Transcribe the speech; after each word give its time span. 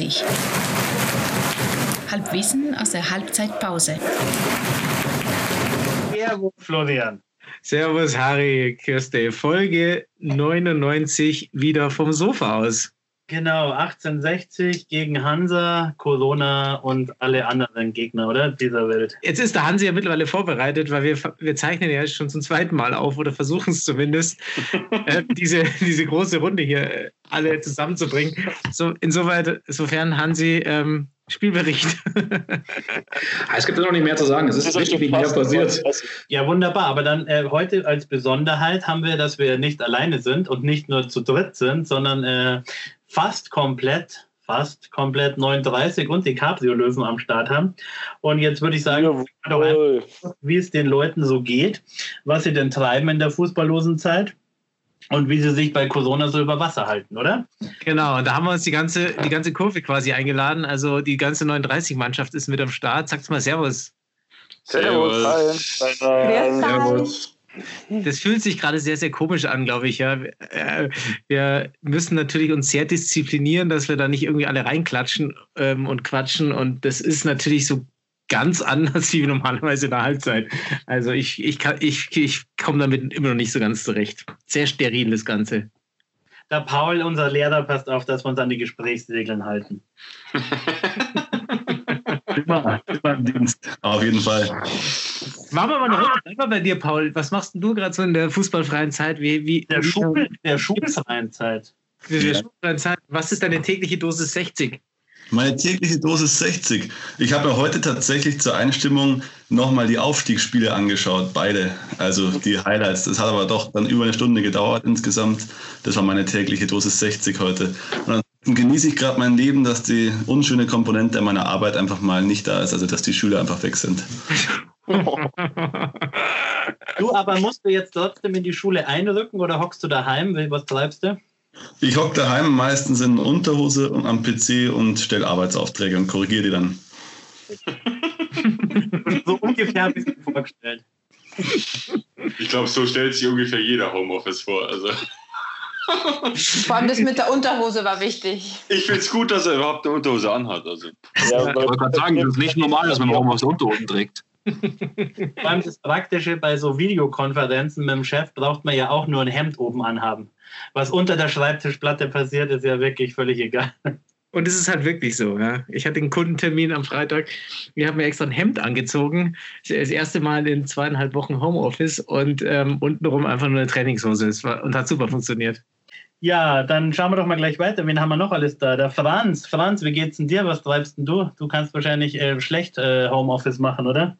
1990. 0.00 0.24
Halbwissen 2.10 2.74
aus 2.74 2.90
der 2.90 3.10
Halbzeitpause. 3.10 3.98
Servus, 6.12 6.52
Florian. 6.58 7.22
Servus, 7.62 8.16
Harry, 8.16 8.78
Kirste. 8.82 9.30
Folge 9.30 10.06
99 10.18 11.50
wieder 11.52 11.90
vom 11.90 12.12
Sofa 12.12 12.58
aus. 12.58 12.92
Genau, 13.30 13.70
1860 13.70 14.88
gegen 14.88 15.22
Hansa, 15.22 15.94
Corona 15.98 16.74
und 16.74 17.12
alle 17.20 17.46
anderen 17.46 17.92
Gegner, 17.92 18.26
oder? 18.26 18.50
Dieser 18.50 18.88
Welt. 18.88 19.16
Jetzt 19.22 19.38
ist 19.38 19.54
der 19.54 19.64
Hansi 19.64 19.86
ja 19.86 19.92
mittlerweile 19.92 20.26
vorbereitet, 20.26 20.90
weil 20.90 21.04
wir, 21.04 21.16
wir 21.38 21.54
zeichnen 21.54 21.90
ja 21.90 22.04
schon 22.08 22.28
zum 22.28 22.40
zweiten 22.40 22.74
Mal 22.74 22.92
auf 22.92 23.18
oder 23.18 23.30
versuchen 23.30 23.70
es 23.70 23.84
zumindest, 23.84 24.40
äh, 25.06 25.22
diese, 25.30 25.62
diese 25.78 26.06
große 26.06 26.38
Runde 26.38 26.64
hier 26.64 26.92
äh, 26.92 27.10
alle 27.28 27.60
zusammenzubringen. 27.60 28.34
So, 28.72 28.94
insoweit, 29.00 29.62
insofern, 29.64 30.16
Hansi, 30.16 30.64
ähm, 30.66 31.06
Spielbericht. 31.28 31.86
es 33.56 33.64
gibt 33.64 33.78
ja 33.78 33.84
noch 33.84 33.92
nicht 33.92 34.02
mehr 34.02 34.16
zu 34.16 34.24
sagen. 34.24 34.48
Es 34.48 34.56
ist, 34.56 34.66
ist 34.66 34.76
nicht 34.76 35.10
mehr 35.12 35.20
passiert. 35.20 35.80
Ja, 36.26 36.44
wunderbar. 36.48 36.86
Aber 36.86 37.04
dann 37.04 37.28
äh, 37.28 37.44
heute 37.48 37.86
als 37.86 38.06
Besonderheit 38.06 38.88
haben 38.88 39.04
wir, 39.04 39.16
dass 39.16 39.38
wir 39.38 39.56
nicht 39.56 39.80
alleine 39.80 40.20
sind 40.20 40.48
und 40.48 40.64
nicht 40.64 40.88
nur 40.88 41.08
zu 41.08 41.20
dritt 41.20 41.54
sind, 41.54 41.86
sondern 41.86 42.24
äh, 42.24 42.62
fast 43.10 43.50
komplett, 43.50 44.28
fast 44.46 44.90
komplett 44.92 45.36
39 45.36 46.08
und 46.08 46.24
die 46.24 46.34
Cabrio-Löwen 46.34 47.02
am 47.02 47.18
Start 47.18 47.50
haben. 47.50 47.74
Und 48.20 48.38
jetzt 48.38 48.62
würde 48.62 48.76
ich 48.76 48.82
sagen, 48.82 49.24
Jawohl. 49.48 50.04
wie 50.40 50.56
es 50.56 50.70
den 50.70 50.86
Leuten 50.86 51.24
so 51.24 51.42
geht, 51.42 51.82
was 52.24 52.44
sie 52.44 52.52
denn 52.52 52.70
treiben 52.70 53.08
in 53.08 53.18
der 53.18 53.30
fußballlosen 53.30 53.98
Zeit 53.98 54.34
und 55.10 55.28
wie 55.28 55.40
sie 55.40 55.50
sich 55.50 55.72
bei 55.72 55.88
Corona 55.88 56.28
so 56.28 56.40
über 56.40 56.60
Wasser 56.60 56.86
halten, 56.86 57.18
oder? 57.18 57.48
Genau, 57.84 58.18
und 58.18 58.26
da 58.26 58.34
haben 58.34 58.44
wir 58.44 58.52
uns 58.52 58.62
die 58.62 58.70
ganze, 58.70 59.12
die 59.12 59.28
ganze 59.28 59.52
Kurve 59.52 59.82
quasi 59.82 60.12
eingeladen. 60.12 60.64
Also 60.64 61.00
die 61.00 61.16
ganze 61.16 61.44
39-Mannschaft 61.44 62.34
ist 62.34 62.46
mit 62.46 62.60
am 62.60 62.70
Start. 62.70 63.08
Sag's 63.08 63.28
mal 63.28 63.40
Servus. 63.40 63.92
Servus. 64.62 65.58
Servus. 65.88 65.98
Servus. 65.98 67.39
Das 67.88 68.20
fühlt 68.20 68.42
sich 68.42 68.58
gerade 68.58 68.78
sehr, 68.80 68.96
sehr 68.96 69.10
komisch 69.10 69.44
an, 69.44 69.64
glaube 69.64 69.88
ich. 69.88 69.98
Ja. 69.98 70.14
Äh, 70.50 70.88
wir 71.28 71.72
müssen 71.82 72.14
natürlich 72.14 72.52
uns 72.52 72.70
sehr 72.70 72.84
disziplinieren, 72.84 73.68
dass 73.68 73.88
wir 73.88 73.96
da 73.96 74.08
nicht 74.08 74.22
irgendwie 74.22 74.46
alle 74.46 74.64
reinklatschen 74.64 75.34
ähm, 75.56 75.86
und 75.86 76.04
quatschen. 76.04 76.52
Und 76.52 76.84
das 76.84 77.00
ist 77.00 77.24
natürlich 77.24 77.66
so 77.66 77.84
ganz 78.28 78.62
anders 78.62 79.12
wie 79.12 79.26
normalerweise 79.26 79.86
in 79.86 79.90
der 79.90 80.02
Halbzeit. 80.02 80.48
Also 80.86 81.12
ich, 81.12 81.42
ich, 81.42 81.58
ich, 81.80 82.16
ich 82.16 82.42
komme 82.56 82.78
damit 82.78 83.12
immer 83.12 83.28
noch 83.28 83.34
nicht 83.34 83.52
so 83.52 83.60
ganz 83.60 83.84
zurecht. 83.84 84.24
Sehr 84.46 84.66
steril 84.66 85.10
das 85.10 85.24
Ganze. 85.24 85.70
Der 86.50 86.62
Paul, 86.62 87.00
unser 87.02 87.30
Lehrer, 87.30 87.62
passt 87.62 87.88
auf, 87.88 88.04
dass 88.04 88.24
wir 88.24 88.30
uns 88.30 88.40
an 88.40 88.48
die 88.48 88.58
Gesprächsregeln 88.58 89.44
halten. 89.44 89.82
immer, 92.36 92.80
immer 92.86 93.14
im 93.14 93.24
Dienst. 93.24 93.78
Auf 93.82 94.02
jeden 94.02 94.20
Fall. 94.20 94.48
Machen 95.50 95.70
wir 95.70 95.78
mal 95.78 95.94
Runde 95.94 96.20
selber 96.24 96.48
bei 96.48 96.60
dir, 96.60 96.78
Paul. 96.78 97.14
Was 97.14 97.30
machst 97.30 97.52
du 97.54 97.74
gerade 97.74 97.94
so 97.94 98.02
in 98.02 98.14
der 98.14 98.30
fußballfreien 98.30 98.90
Zeit? 98.90 99.20
Wie, 99.20 99.46
wie, 99.46 99.62
der, 99.62 99.82
Schul, 99.82 100.28
der 100.44 100.58
schulfreien 100.58 101.32
Zeit. 101.32 101.74
Der 102.08 102.22
ja. 102.22 102.34
schulfreien 102.34 102.78
Zeit. 102.78 102.98
Was 103.08 103.32
ist 103.32 103.42
deine 103.42 103.60
tägliche 103.60 103.98
Dosis 103.98 104.32
60? 104.32 104.80
Meine 105.32 105.54
tägliche 105.54 105.98
Dosis 106.00 106.38
60. 106.38 106.90
Ich 107.18 107.32
habe 107.32 107.48
mir 107.48 107.56
heute 107.56 107.80
tatsächlich 107.80 108.40
zur 108.40 108.56
Einstimmung 108.56 109.22
nochmal 109.48 109.86
die 109.86 109.98
Aufstiegsspiele 109.98 110.72
angeschaut, 110.72 111.32
beide. 111.32 111.70
Also 111.98 112.30
die 112.30 112.58
Highlights. 112.58 113.04
Das 113.04 113.20
hat 113.20 113.26
aber 113.26 113.46
doch 113.46 113.70
dann 113.70 113.86
über 113.86 114.04
eine 114.04 114.12
Stunde 114.12 114.42
gedauert 114.42 114.84
insgesamt. 114.84 115.46
Das 115.84 115.94
war 115.94 116.02
meine 116.02 116.24
tägliche 116.24 116.66
Dosis 116.66 116.98
60 116.98 117.38
heute. 117.38 117.74
Und 118.06 118.08
dann 118.08 118.22
genieße 118.44 118.88
ich 118.88 118.96
gerade 118.96 119.18
mein 119.18 119.36
Leben, 119.36 119.64
dass 119.64 119.82
die 119.82 120.12
unschöne 120.26 120.66
Komponente 120.66 121.20
meiner 121.20 121.46
Arbeit 121.46 121.76
einfach 121.76 122.00
mal 122.00 122.22
nicht 122.22 122.46
da 122.46 122.62
ist, 122.62 122.72
also 122.72 122.86
dass 122.86 123.02
die 123.02 123.12
Schüler 123.12 123.40
einfach 123.40 123.62
weg 123.62 123.76
sind. 123.76 124.02
du, 126.98 127.14
aber 127.14 127.38
musst 127.40 127.64
du 127.64 127.70
jetzt 127.70 127.92
trotzdem 127.92 128.34
in 128.34 128.42
die 128.42 128.52
Schule 128.52 128.86
einrücken 128.86 129.40
oder 129.40 129.60
hockst 129.60 129.82
du 129.82 129.88
daheim? 129.88 130.34
Was 130.50 130.64
treibst 130.64 131.02
du? 131.02 131.18
Ich 131.80 131.96
hocke 131.96 132.14
daheim 132.14 132.50
meistens 132.52 133.00
in 133.00 133.18
Unterhose 133.18 133.90
und 133.90 134.06
am 134.06 134.22
PC 134.22 134.72
und 134.72 134.98
stelle 134.98 135.26
Arbeitsaufträge 135.26 135.96
und 135.96 136.06
korrigiere 136.06 136.42
die 136.44 136.50
dann. 136.50 136.78
so 139.26 139.36
ungefähr 139.40 139.82
habe 139.84 139.98
ich 139.98 140.06
es 140.06 140.16
mir 140.16 140.22
vorgestellt. 140.22 140.84
Ich 142.38 142.48
glaube, 142.48 142.68
so 142.68 142.86
stellt 142.86 143.14
sich 143.14 143.26
ungefähr 143.26 143.60
jeder 143.60 143.92
Homeoffice 143.92 144.42
vor. 144.42 144.68
Also. 144.68 144.88
Vor 146.66 146.76
allem 146.76 146.88
das 146.88 146.98
mit 146.98 147.18
der 147.18 147.32
Unterhose 147.32 147.84
war 147.84 148.00
wichtig. 148.00 148.62
Ich 148.68 148.84
finde 148.84 149.00
es 149.00 149.10
gut, 149.10 149.30
dass 149.30 149.46
er 149.46 149.54
überhaupt 149.54 149.86
eine 149.86 149.96
Unterhose 149.96 150.30
anhat. 150.30 150.66
Also. 150.66 150.88
Ja, 151.30 151.48
ich 151.48 151.54
wollte 151.54 151.76
gerade 151.76 151.96
sagen, 151.96 152.16
das 152.16 152.28
ist 152.28 152.38
nicht 152.38 152.56
normal, 152.56 152.88
dass 152.88 152.98
man 152.98 153.10
Homeoffice 153.10 153.42
Unterhosen 153.42 153.86
trägt. 153.86 154.24
Vor 154.44 155.50
allem 155.50 155.62
das 155.62 155.78
Praktische 155.78 156.36
bei 156.36 156.56
so 156.56 156.78
Videokonferenzen 156.78 157.84
mit 157.84 157.94
dem 157.94 158.04
Chef 158.04 158.32
braucht 158.34 158.64
man 158.64 158.74
ja 158.74 158.90
auch 158.90 159.06
nur 159.06 159.20
ein 159.22 159.28
Hemd 159.28 159.58
oben 159.58 159.84
anhaben. 159.84 160.30
Was 160.72 160.90
unter 160.90 161.16
der 161.16 161.28
Schreibtischplatte 161.28 162.08
passiert, 162.08 162.50
ist 162.50 162.64
ja 162.64 162.80
wirklich 162.80 163.14
völlig 163.14 163.38
egal. 163.38 163.72
Und 164.32 164.46
es 164.46 164.54
ist 164.54 164.68
halt 164.68 164.84
wirklich 164.84 165.16
so. 165.16 165.38
Ja. 165.38 165.64
Ich 165.68 165.86
hatte 165.86 165.98
einen 165.98 166.10
Kundentermin 166.10 166.72
am 166.72 166.84
Freitag. 166.84 167.28
Wir 167.74 167.88
haben 167.88 167.96
mir 167.96 168.04
extra 168.04 168.24
ein 168.24 168.30
Hemd 168.30 168.60
angezogen. 168.60 169.36
Das 169.68 169.90
erste 169.90 170.20
Mal 170.20 170.46
in 170.46 170.66
zweieinhalb 170.66 171.14
Wochen 171.14 171.40
Homeoffice 171.40 171.98
und 171.98 172.42
ähm, 172.42 172.78
untenrum 172.78 173.26
einfach 173.26 173.48
nur 173.48 173.58
eine 173.58 173.66
Trainingshose. 173.66 174.28
Es 174.28 174.44
war, 174.44 174.62
und 174.62 174.74
hat 174.76 174.86
super 174.86 175.08
funktioniert. 175.08 175.62
Ja, 176.20 176.62
dann 176.62 176.92
schauen 176.92 177.10
wir 177.10 177.16
doch 177.16 177.26
mal 177.26 177.36
gleich 177.36 177.58
weiter. 177.58 177.86
Wen 177.86 177.98
haben 177.98 178.10
wir 178.10 178.16
noch 178.16 178.30
alles 178.30 178.58
da? 178.58 178.76
Der 178.76 178.90
Franz. 178.90 179.46
Franz, 179.46 179.82
wie 179.82 179.92
geht's 179.92 180.18
denn 180.18 180.28
dir? 180.28 180.44
Was 180.44 180.62
treibst 180.62 180.98
denn 180.98 181.06
du? 181.06 181.30
Du 181.36 181.48
kannst 181.48 181.74
wahrscheinlich 181.74 182.20
äh, 182.20 182.38
schlecht 182.40 182.78
äh, 182.78 183.08
Homeoffice 183.08 183.58
machen, 183.58 183.86
oder? 183.86 184.16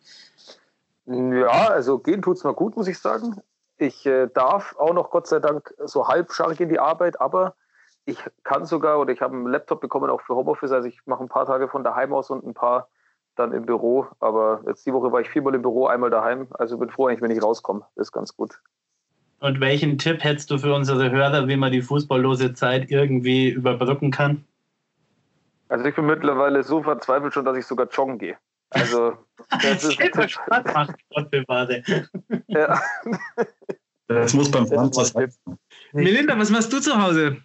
Ja, 1.07 1.69
also 1.69 1.99
gehen 1.99 2.23
tut's 2.23 2.43
mal 2.43 2.55
gut, 2.55 2.77
muss 2.77 2.89
ich 2.89 2.99
sagen. 2.99 3.37
Ich 3.79 4.07
äh, 4.07 4.29
darf 4.33 4.75
auch 4.79 4.95
noch 4.95 5.11
Gott 5.11 5.27
sei 5.27 5.41
Dank 5.41 5.75
so 5.85 6.09
halbscharig 6.09 6.61
in 6.61 6.69
die 6.69 6.79
Arbeit, 6.79 7.21
aber 7.21 7.55
ich 8.05 8.19
kann 8.43 8.65
sogar 8.65 8.99
oder 8.99 9.13
ich 9.13 9.21
habe 9.21 9.35
einen 9.35 9.47
Laptop 9.47 9.81
bekommen 9.81 10.11
auch 10.11 10.21
für 10.23 10.35
Homeoffice. 10.35 10.73
Also 10.73 10.89
ich 10.89 11.01
mache 11.07 11.23
ein 11.23 11.29
paar 11.29 11.47
Tage 11.47 11.69
von 11.69 11.85
daheim 11.85 12.13
aus 12.13 12.31
und 12.31 12.45
ein 12.45 12.55
paar 12.55 12.89
dann 13.37 13.53
im 13.53 13.67
Büro. 13.67 14.07
Aber 14.21 14.63
jetzt 14.67 14.87
die 14.87 14.93
Woche 14.93 15.13
war 15.13 15.21
ich 15.21 15.29
viermal 15.29 15.55
im 15.55 15.63
Büro, 15.63 15.87
einmal 15.87 16.11
daheim. 16.11 16.49
Also 16.53 16.79
bin 16.79 16.91
froh 16.91 17.07
eigentlich, 17.07 17.23
wenn 17.23 17.31
ich 17.31 17.43
rauskomme. 17.43 17.83
Das 17.97 18.09
ist 18.09 18.13
ganz 18.13 18.37
gut. 18.37 18.61
Und 19.41 19.61
welchen 19.61 19.97
Tipp 19.97 20.23
hättest 20.23 20.51
du 20.51 20.59
für 20.59 20.75
unsere 20.75 21.11
Hörer, 21.11 21.49
wie 21.49 21.57
man 21.57 21.73
die 21.73 21.81
fußballlose 21.81 22.53
Zeit 22.53 22.91
irgendwie 22.91 23.49
überbrücken 23.49 24.11
kann? 24.11 24.45
Also 25.69 25.85
ich 25.85 25.95
bin 25.95 26.07
mittlerweile 26.07 26.63
so 26.63 26.83
verzweifelt 26.83 27.33
schon, 27.33 27.45
dass 27.45 27.57
ich 27.57 27.65
sogar 27.65 27.87
joggen 27.87 28.19
gehe. 28.19 28.37
Also 28.71 29.17
das 29.63 29.85
ist 29.85 29.95
Spaß 29.95 30.65
macht, 30.75 30.95
Gott 31.15 31.31
bewahre. 31.31 31.83
Ja. 32.49 32.81
Das 34.09 34.35
muss 34.35 34.51
beim 34.51 34.67
Franz 34.67 34.97
was 34.97 35.15
Melinda, 35.93 36.39
was 36.39 36.51
machst 36.51 36.73
du 36.73 36.81
zu 36.81 37.01
Hause? 37.01 37.37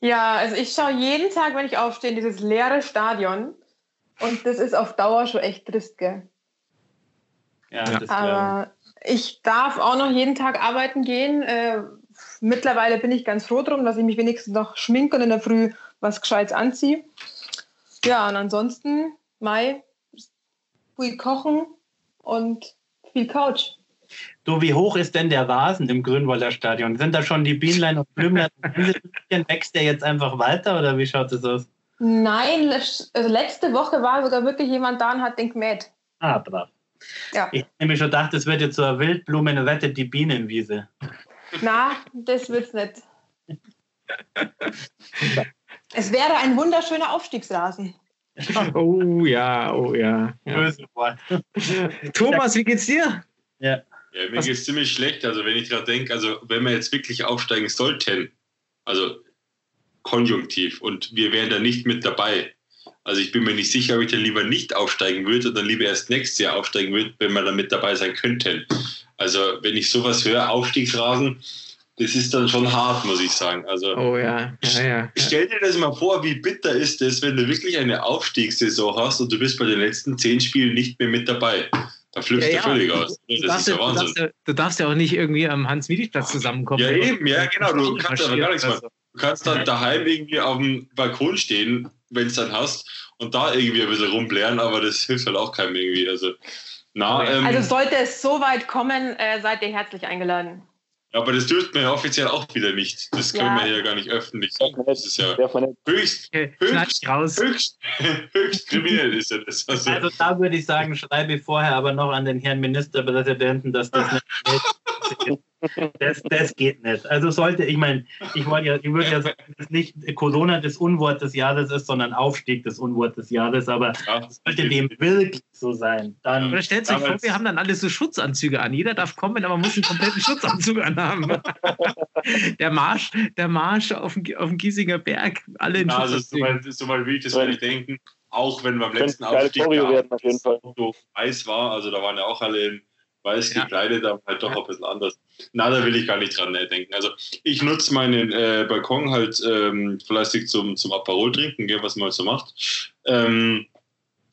Ja, 0.00 0.34
also 0.34 0.56
ich 0.56 0.72
schaue 0.72 0.92
jeden 0.92 1.30
Tag, 1.30 1.54
wenn 1.54 1.66
ich 1.66 1.78
aufstehe, 1.78 2.10
in 2.10 2.16
dieses 2.16 2.40
leere 2.40 2.82
Stadion. 2.82 3.54
Und 4.20 4.46
das 4.46 4.58
ist 4.58 4.74
auf 4.74 4.96
Dauer 4.96 5.26
schon 5.26 5.40
echt 5.40 5.66
trist, 5.66 5.98
gell? 5.98 6.28
Ja, 7.70 7.84
das 7.84 8.08
Aber 8.08 8.70
ich 9.02 9.42
darf 9.42 9.78
auch 9.78 9.96
noch 9.96 10.10
jeden 10.10 10.34
Tag 10.34 10.62
arbeiten 10.62 11.02
gehen. 11.02 11.42
Äh, 11.42 11.82
mittlerweile 12.40 12.98
bin 12.98 13.12
ich 13.12 13.24
ganz 13.24 13.46
froh 13.46 13.62
drum, 13.62 13.84
dass 13.84 13.96
ich 13.96 14.04
mich 14.04 14.16
wenigstens 14.16 14.54
noch 14.54 14.76
schminke 14.76 15.16
und 15.16 15.22
in 15.22 15.30
der 15.30 15.40
Früh 15.40 15.72
was 16.00 16.20
Gescheites 16.20 16.52
anziehe. 16.52 17.04
Ja, 18.04 18.28
und 18.28 18.36
ansonsten, 18.36 19.12
Mai, 19.40 19.82
viel 20.98 21.16
kochen 21.16 21.66
und 22.18 22.74
viel 23.12 23.26
Couch. 23.26 23.75
Du, 24.44 24.60
wie 24.60 24.74
hoch 24.74 24.96
ist 24.96 25.14
denn 25.14 25.28
der 25.28 25.48
Rasen 25.48 25.88
im 25.88 26.02
Grünwalder 26.02 26.50
Stadion? 26.50 26.96
Sind 26.96 27.14
da 27.14 27.22
schon 27.22 27.44
die 27.44 27.54
Bienlein 27.54 27.98
und 27.98 28.14
Blümlein? 28.14 28.48
Wächst 29.48 29.74
der 29.74 29.82
jetzt 29.82 30.04
einfach 30.04 30.38
weiter 30.38 30.78
oder 30.78 30.96
wie 30.98 31.06
schaut 31.06 31.32
es 31.32 31.44
aus? 31.44 31.68
Nein, 31.98 32.70
also 32.70 33.28
letzte 33.28 33.72
Woche 33.72 34.02
war 34.02 34.22
sogar 34.22 34.44
wirklich 34.44 34.68
jemand 34.68 35.00
da 35.00 35.12
und 35.12 35.22
hat 35.22 35.38
den 35.38 35.50
gemäht. 35.50 35.90
Ah, 36.20 36.38
brav. 36.38 36.68
Ja. 37.32 37.48
Ich 37.52 37.62
habe 37.62 37.72
nämlich 37.80 37.98
schon 37.98 38.08
gedacht, 38.08 38.34
es 38.34 38.46
wird 38.46 38.60
jetzt 38.60 38.76
zur 38.76 38.98
Wildblumen 38.98 39.58
rettet 39.58 39.96
die 39.96 40.04
Bienenwiese. 40.04 40.88
Na, 41.60 41.92
das 42.12 42.48
wird's 42.48 42.72
nicht. 42.72 43.02
es 45.94 46.12
wäre 46.12 46.36
ein 46.42 46.56
wunderschöner 46.56 47.12
Aufstiegsrasen. 47.12 47.94
Oh 48.74 49.24
ja, 49.24 49.72
oh 49.72 49.94
ja. 49.94 50.34
ja. 50.44 50.70
Thomas, 52.12 52.54
wie 52.54 52.64
geht's 52.64 52.86
dir? 52.86 53.24
Ja. 53.58 53.80
Ja, 54.16 54.30
mir 54.30 54.40
geht 54.40 54.54
es 54.54 54.64
ziemlich 54.64 54.92
schlecht. 54.92 55.24
Also, 55.24 55.44
wenn 55.44 55.56
ich 55.56 55.68
gerade 55.68 55.84
denke, 55.84 56.12
also, 56.12 56.38
wenn 56.48 56.64
wir 56.64 56.72
jetzt 56.72 56.92
wirklich 56.92 57.24
aufsteigen 57.24 57.68
sollten, 57.68 58.32
also 58.84 59.20
konjunktiv, 60.02 60.80
und 60.80 61.14
wir 61.14 61.32
wären 61.32 61.50
da 61.50 61.58
nicht 61.58 61.86
mit 61.86 62.04
dabei. 62.04 62.54
Also, 63.04 63.20
ich 63.20 63.30
bin 63.30 63.44
mir 63.44 63.54
nicht 63.54 63.70
sicher, 63.70 63.96
ob 63.96 64.02
ich 64.02 64.10
dann 64.10 64.22
lieber 64.22 64.44
nicht 64.44 64.74
aufsteigen 64.74 65.26
würde 65.26 65.50
oder 65.50 65.62
lieber 65.62 65.84
erst 65.84 66.08
nächstes 66.08 66.38
Jahr 66.38 66.56
aufsteigen 66.56 66.94
würde, 66.94 67.14
wenn 67.18 67.32
wir 67.32 67.42
da 67.42 67.52
mit 67.52 67.70
dabei 67.70 67.94
sein 67.94 68.14
könnten. 68.14 68.64
Also, 69.18 69.38
wenn 69.62 69.76
ich 69.76 69.90
sowas 69.90 70.24
höre, 70.24 70.48
Aufstiegsrasen, 70.48 71.42
das 71.98 72.14
ist 72.14 72.34
dann 72.34 72.48
schon 72.48 72.70
hart, 72.70 73.04
muss 73.04 73.20
ich 73.20 73.32
sagen. 73.32 73.64
Also, 73.66 73.96
oh 73.96 74.16
ja, 74.16 74.56
ja, 74.62 74.82
ja. 74.82 75.12
Stell 75.16 75.48
dir 75.48 75.60
das 75.60 75.76
mal 75.78 75.94
vor, 75.94 76.22
wie 76.22 76.34
bitter 76.34 76.72
ist 76.72 77.00
es, 77.00 77.22
wenn 77.22 77.36
du 77.36 77.48
wirklich 77.48 77.78
eine 77.78 78.02
Aufstiegssaison 78.02 78.96
hast 78.96 79.20
und 79.20 79.32
du 79.32 79.38
bist 79.38 79.58
bei 79.58 79.64
den 79.64 79.80
letzten 79.80 80.18
zehn 80.18 80.40
Spielen 80.40 80.74
nicht 80.74 80.98
mehr 80.98 81.08
mit 81.08 81.28
dabei. 81.28 81.70
Da 82.16 82.22
flippst 82.22 82.50
ja, 82.50 82.62
du 82.62 82.68
völlig 82.70 82.90
aus. 82.90 83.20
Das 83.28 83.40
du 83.40 83.46
ist 83.46 83.68
ja 83.68 83.78
Wahnsinn. 83.78 84.06
Du 84.06 84.14
darfst, 84.14 84.34
du 84.46 84.52
darfst, 84.54 84.80
ja 84.80 84.88
auch 84.88 84.94
nicht 84.94 85.12
irgendwie 85.12 85.46
am 85.46 85.68
Hans-Wiedig-Platz 85.68 86.32
zusammenkommen. 86.32 86.82
Ja, 86.82 86.90
eben, 86.90 87.26
ja, 87.26 87.44
genau. 87.44 87.74
Du 87.74 87.96
kannst 87.96 88.24
aber 88.24 88.38
gar 88.38 88.48
nichts 88.48 88.66
machen. 88.66 88.88
Du 89.12 89.20
kannst 89.20 89.46
dann 89.46 89.66
daheim 89.66 90.06
irgendwie 90.06 90.40
auf 90.40 90.56
dem 90.56 90.88
Balkon 90.94 91.36
stehen, 91.36 91.90
wenn 92.08 92.28
es 92.28 92.34
dann 92.36 92.52
hast, 92.52 93.10
und 93.18 93.34
da 93.34 93.52
irgendwie 93.52 93.82
ein 93.82 93.90
bisschen 93.90 94.10
rumblären, 94.10 94.60
aber 94.60 94.80
das 94.80 95.02
hilft 95.02 95.26
halt 95.26 95.36
auch 95.36 95.52
keinem 95.52 95.76
irgendwie. 95.76 96.08
Also, 96.08 96.32
na, 96.94 97.30
ähm, 97.30 97.44
also 97.44 97.60
sollte 97.60 97.96
es 97.96 98.22
so 98.22 98.40
weit 98.40 98.66
kommen, 98.66 99.14
äh, 99.18 99.42
seid 99.42 99.60
ihr 99.60 99.68
herzlich 99.68 100.06
eingeladen. 100.06 100.62
Aber 101.16 101.32
das 101.32 101.46
dürften 101.46 101.74
wir 101.74 101.82
ja 101.82 101.92
offiziell 101.92 102.28
auch 102.28 102.46
wieder 102.54 102.72
nicht. 102.72 103.08
Das 103.12 103.32
können 103.32 103.56
ja. 103.56 103.64
wir 103.64 103.76
ja 103.78 103.82
gar 103.82 103.94
nicht 103.94 104.10
öffentlich 104.10 104.52
sagen. 104.52 104.82
Das 104.86 105.06
ist 105.06 105.16
ja 105.16 105.34
höchst, 105.86 106.30
höchst, 106.32 107.08
höchst, 107.08 107.78
höchst 108.32 108.68
kriminell 108.68 109.14
ist 109.14 109.30
ja 109.30 109.38
das. 109.38 109.66
Also, 109.66 109.90
also 109.90 110.10
da 110.18 110.38
würde 110.38 110.56
ich 110.56 110.66
sagen, 110.66 110.94
schreibe 110.94 111.38
vorher 111.38 111.74
aber 111.74 111.92
noch 111.92 112.10
an 112.10 112.26
den 112.26 112.38
Herrn 112.40 112.60
Ministerpräsidenten, 112.60 113.72
dass 113.72 113.90
das 113.90 114.12
nicht 114.12 114.64
das, 115.98 116.22
das 116.24 116.54
geht 116.54 116.82
nicht. 116.82 117.06
Also 117.06 117.30
sollte, 117.30 117.64
ich 117.64 117.76
meine, 117.76 118.04
ich 118.34 118.46
wollte 118.46 118.66
ja, 118.68 118.76
ich 118.76 118.92
würde 118.92 119.10
ja 119.10 119.22
sagen, 119.22 119.36
dass 119.56 119.70
nicht 119.70 119.94
Corona 120.14 120.60
das 120.60 120.76
Unwort 120.76 121.22
des 121.22 121.34
Jahres 121.34 121.70
ist, 121.70 121.86
sondern 121.86 122.12
Aufstieg 122.12 122.64
des 122.64 122.78
Unwort 122.78 123.16
des 123.16 123.30
Jahres, 123.30 123.68
aber 123.68 123.92
ja, 124.06 124.28
sollte 124.44 124.68
dem 124.68 124.90
wirklich 124.98 125.42
so 125.52 125.72
sein, 125.72 126.16
dann. 126.22 126.52
Oder 126.52 126.62
stellt 126.62 126.90
euch 126.90 126.98
vor, 126.98 127.22
wir 127.22 127.34
haben 127.34 127.44
dann 127.44 127.58
alle 127.58 127.74
so 127.74 127.88
Schutzanzüge 127.88 128.60
an. 128.60 128.74
Jeder 128.74 128.94
darf 128.94 129.16
kommen, 129.16 129.44
aber 129.44 129.56
muss 129.56 129.74
einen 129.74 129.84
kompletten 129.84 130.20
Schutzanzug 130.20 130.78
anhaben. 130.78 131.40
der 132.58 132.70
Marsch, 132.70 133.10
der 133.36 133.48
Marsch 133.48 133.92
auf 133.92 134.14
dem, 134.14 134.24
auf 134.36 134.48
dem 134.48 134.58
Giesinger 134.58 134.98
Berg, 134.98 135.42
alle 135.58 135.80
in 135.80 135.88
ja, 135.88 135.98
also 135.98 136.18
so 136.18 136.38
mal, 136.38 136.60
so 136.62 136.86
mal 136.86 137.04
will 137.06 137.16
ich 137.16 137.24
das 137.24 137.34
gar 137.34 137.46
nicht 137.46 137.62
denken. 137.62 137.98
Auch 138.28 138.62
wenn 138.64 138.78
beim 138.78 138.92
letzten 138.92 139.24
Aufstieg 139.24 139.68
werden, 139.70 140.10
auf 140.10 140.22
jeden 140.22 140.40
Fall. 140.40 140.60
weiß 141.14 141.46
war, 141.46 141.72
also 141.72 141.90
da 141.90 142.02
waren 142.02 142.16
ja 142.16 142.24
auch 142.24 142.42
alle 142.42 142.66
in 142.66 142.82
weiß 143.26 143.52
gekleidet, 143.52 144.04
ja. 144.04 144.12
aber 144.12 144.22
halt 144.26 144.42
doch 144.42 144.52
ja. 144.52 144.56
ein 144.56 144.66
bisschen 144.66 144.84
anders. 144.84 145.18
Na, 145.52 145.68
da 145.68 145.84
will 145.84 145.96
ich 145.96 146.06
gar 146.06 146.16
nicht 146.16 146.38
dran 146.38 146.54
äh, 146.54 146.68
denken. 146.68 146.94
Also 146.94 147.10
ich 147.42 147.62
nutze 147.62 147.92
meinen 147.92 148.32
äh, 148.32 148.64
Balkon 148.68 149.10
halt 149.10 149.38
ähm, 149.46 149.98
fleißig 150.00 150.48
zum, 150.48 150.76
zum 150.76 150.92
Aperol 150.92 151.32
trinken, 151.32 151.68
was 151.82 151.96
man 151.96 152.04
halt 152.04 152.14
so 152.14 152.24
macht. 152.24 152.92
Ähm, 153.04 153.66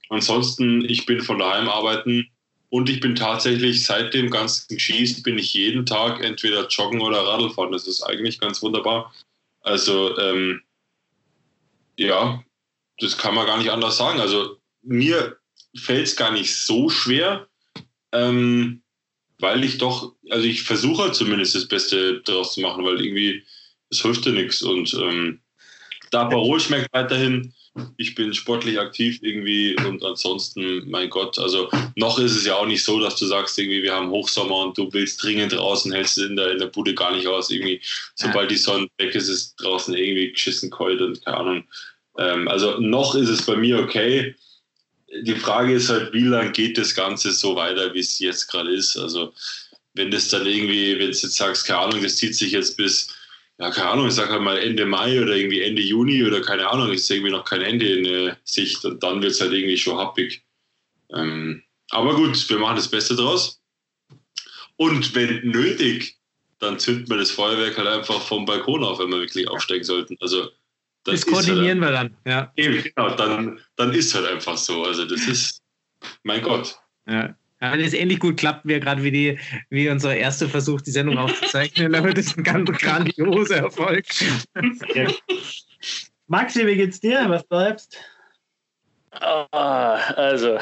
ansonsten, 0.09 0.85
ich 0.85 1.05
bin 1.05 1.21
von 1.21 1.39
daheim 1.39 1.67
arbeiten 1.67 2.29
und 2.69 2.89
ich 2.89 2.99
bin 2.99 3.15
tatsächlich 3.15 3.85
seit 3.85 4.13
dem 4.13 4.29
ganzen 4.29 4.79
Schießen 4.79 5.23
bin 5.23 5.37
ich 5.37 5.53
jeden 5.53 5.85
Tag 5.85 6.23
entweder 6.23 6.67
joggen 6.67 7.01
oder 7.01 7.25
Radl 7.25 7.49
fahren. 7.49 7.71
Das 7.71 7.87
ist 7.87 8.03
eigentlich 8.03 8.39
ganz 8.39 8.61
wunderbar. 8.61 9.13
Also 9.61 10.17
ähm, 10.19 10.61
ja, 11.97 12.43
das 12.99 13.17
kann 13.17 13.35
man 13.35 13.47
gar 13.47 13.57
nicht 13.57 13.71
anders 13.71 13.97
sagen. 13.97 14.19
Also 14.19 14.57
mir 14.83 15.37
fällt 15.75 16.07
es 16.07 16.15
gar 16.15 16.31
nicht 16.31 16.55
so 16.55 16.89
schwer, 16.89 17.47
ähm, 18.11 18.82
weil 19.43 19.65
ich 19.65 19.77
doch, 19.77 20.13
also 20.29 20.47
ich 20.47 20.63
versuche 20.63 21.03
halt 21.03 21.15
zumindest 21.15 21.53
das 21.53 21.67
Beste 21.67 22.21
daraus 22.21 22.53
zu 22.53 22.61
machen, 22.61 22.85
weil 22.85 23.03
irgendwie, 23.03 23.43
es 23.89 24.01
hilft 24.01 24.25
ja 24.25 24.31
nichts. 24.31 24.61
Und 24.61 24.93
ähm, 24.93 25.41
da 26.11 26.25
Parol 26.25 26.61
schmeckt 26.61 26.87
weiterhin. 26.93 27.53
Ich 27.97 28.15
bin 28.15 28.33
sportlich 28.33 28.79
aktiv 28.79 29.19
irgendwie 29.21 29.75
und 29.75 30.01
ansonsten, 30.05 30.89
mein 30.89 31.09
Gott, 31.09 31.39
also 31.39 31.69
noch 31.95 32.19
ist 32.19 32.37
es 32.37 32.45
ja 32.45 32.55
auch 32.55 32.67
nicht 32.67 32.85
so, 32.85 33.01
dass 33.01 33.17
du 33.17 33.25
sagst, 33.25 33.59
irgendwie, 33.59 33.83
wir 33.83 33.93
haben 33.93 34.11
Hochsommer 34.11 34.59
und 34.59 34.77
du 34.77 34.93
willst 34.93 35.21
dringend 35.21 35.51
draußen, 35.51 35.91
hältst 35.91 36.17
es 36.19 36.29
in 36.29 36.37
der, 36.37 36.51
in 36.51 36.59
der 36.59 36.67
Bude 36.67 36.93
gar 36.93 37.13
nicht 37.13 37.27
aus. 37.27 37.49
Irgendwie, 37.49 37.81
sobald 38.15 38.49
die 38.49 38.55
Sonne 38.55 38.87
weg 38.97 39.13
ist, 39.13 39.27
ist 39.27 39.55
draußen 39.57 39.93
irgendwie 39.93 40.31
geschissen 40.31 40.71
kalt 40.71 41.01
und 41.01 41.25
keine 41.25 41.37
Ahnung. 41.37 41.63
Ähm, 42.17 42.47
also 42.47 42.79
noch 42.79 43.15
ist 43.15 43.29
es 43.29 43.45
bei 43.45 43.57
mir 43.57 43.79
okay 43.79 44.35
die 45.21 45.35
Frage 45.35 45.73
ist 45.73 45.89
halt, 45.89 46.13
wie 46.13 46.23
lange 46.23 46.51
geht 46.51 46.77
das 46.77 46.95
Ganze 46.95 47.31
so 47.31 47.55
weiter, 47.55 47.93
wie 47.93 47.99
es 47.99 48.19
jetzt 48.19 48.47
gerade 48.47 48.73
ist? 48.73 48.97
Also, 48.97 49.33
wenn 49.93 50.11
das 50.11 50.29
dann 50.29 50.45
irgendwie, 50.45 50.93
wenn 50.93 51.11
du 51.11 51.17
jetzt 51.17 51.21
sagst, 51.33 51.67
keine 51.67 51.79
Ahnung, 51.79 52.01
das 52.01 52.17
zieht 52.17 52.35
sich 52.35 52.51
jetzt 52.51 52.77
bis, 52.77 53.13
ja, 53.59 53.69
keine 53.69 53.89
Ahnung, 53.89 54.07
ich 54.07 54.13
sag 54.13 54.29
halt 54.29 54.41
mal 54.41 54.57
Ende 54.57 54.85
Mai 54.85 55.21
oder 55.21 55.35
irgendwie 55.35 55.61
Ende 55.61 55.81
Juni 55.81 56.23
oder 56.23 56.41
keine 56.41 56.67
Ahnung, 56.67 56.91
ist 56.91 57.09
irgendwie 57.09 57.31
noch 57.31 57.45
kein 57.45 57.61
Ende 57.61 57.85
in 57.85 58.05
äh, 58.05 58.35
Sicht 58.43 58.83
und 58.85 59.03
dann 59.03 59.21
wird 59.21 59.33
es 59.33 59.41
halt 59.41 59.53
irgendwie 59.53 59.77
schon 59.77 59.97
happig. 59.97 60.43
Ähm, 61.13 61.63
aber 61.91 62.15
gut, 62.15 62.49
wir 62.49 62.57
machen 62.57 62.77
das 62.77 62.89
Beste 62.89 63.15
draus. 63.15 63.61
Und 64.77 65.13
wenn 65.13 65.47
nötig, 65.47 66.17
dann 66.59 66.79
zünden 66.79 67.09
wir 67.09 67.17
das 67.17 67.31
Feuerwerk 67.31 67.77
halt 67.77 67.87
einfach 67.87 68.21
vom 68.21 68.45
Balkon 68.45 68.83
auf, 68.83 68.99
wenn 68.99 69.09
wir 69.09 69.19
wirklich 69.19 69.47
aufsteigen 69.47 69.83
sollten. 69.83 70.17
Also, 70.19 70.49
das, 71.03 71.21
das 71.21 71.25
koordinieren 71.25 71.83
halt, 71.83 71.91
wir 71.91 71.91
dann, 71.91 72.17
ja. 72.25 72.51
Eben, 72.55 72.83
genau, 72.83 73.15
dann, 73.15 73.59
dann 73.75 73.93
ist 73.93 74.13
halt 74.15 74.27
einfach 74.27 74.57
so. 74.57 74.83
Also 74.83 75.05
das 75.05 75.27
ist, 75.27 75.61
mein 76.23 76.41
Gott. 76.41 76.77
Ja. 77.07 77.35
Wenn 77.59 77.79
es 77.79 77.93
ähnlich 77.93 78.19
gut 78.19 78.37
klappt, 78.37 78.65
wäre 78.65 78.81
gerade 78.81 79.03
wie, 79.03 79.11
die, 79.11 79.39
wie 79.69 79.87
unser 79.89 80.15
erster 80.15 80.49
Versuch, 80.49 80.81
die 80.81 80.91
Sendung 80.91 81.17
aufzuzeichnen, 81.17 81.93
dann 81.93 82.03
wird 82.03 82.17
es 82.17 82.35
ein 82.37 82.43
ganz 82.43 82.69
grandioser 82.71 83.57
Erfolg. 83.57 84.05
Maxi, 86.27 86.67
wie 86.67 86.75
geht's 86.75 86.99
dir? 86.99 87.23
Was 87.29 87.45
bleibst? 87.45 87.97
Ah, 89.11 89.95
also, 90.15 90.57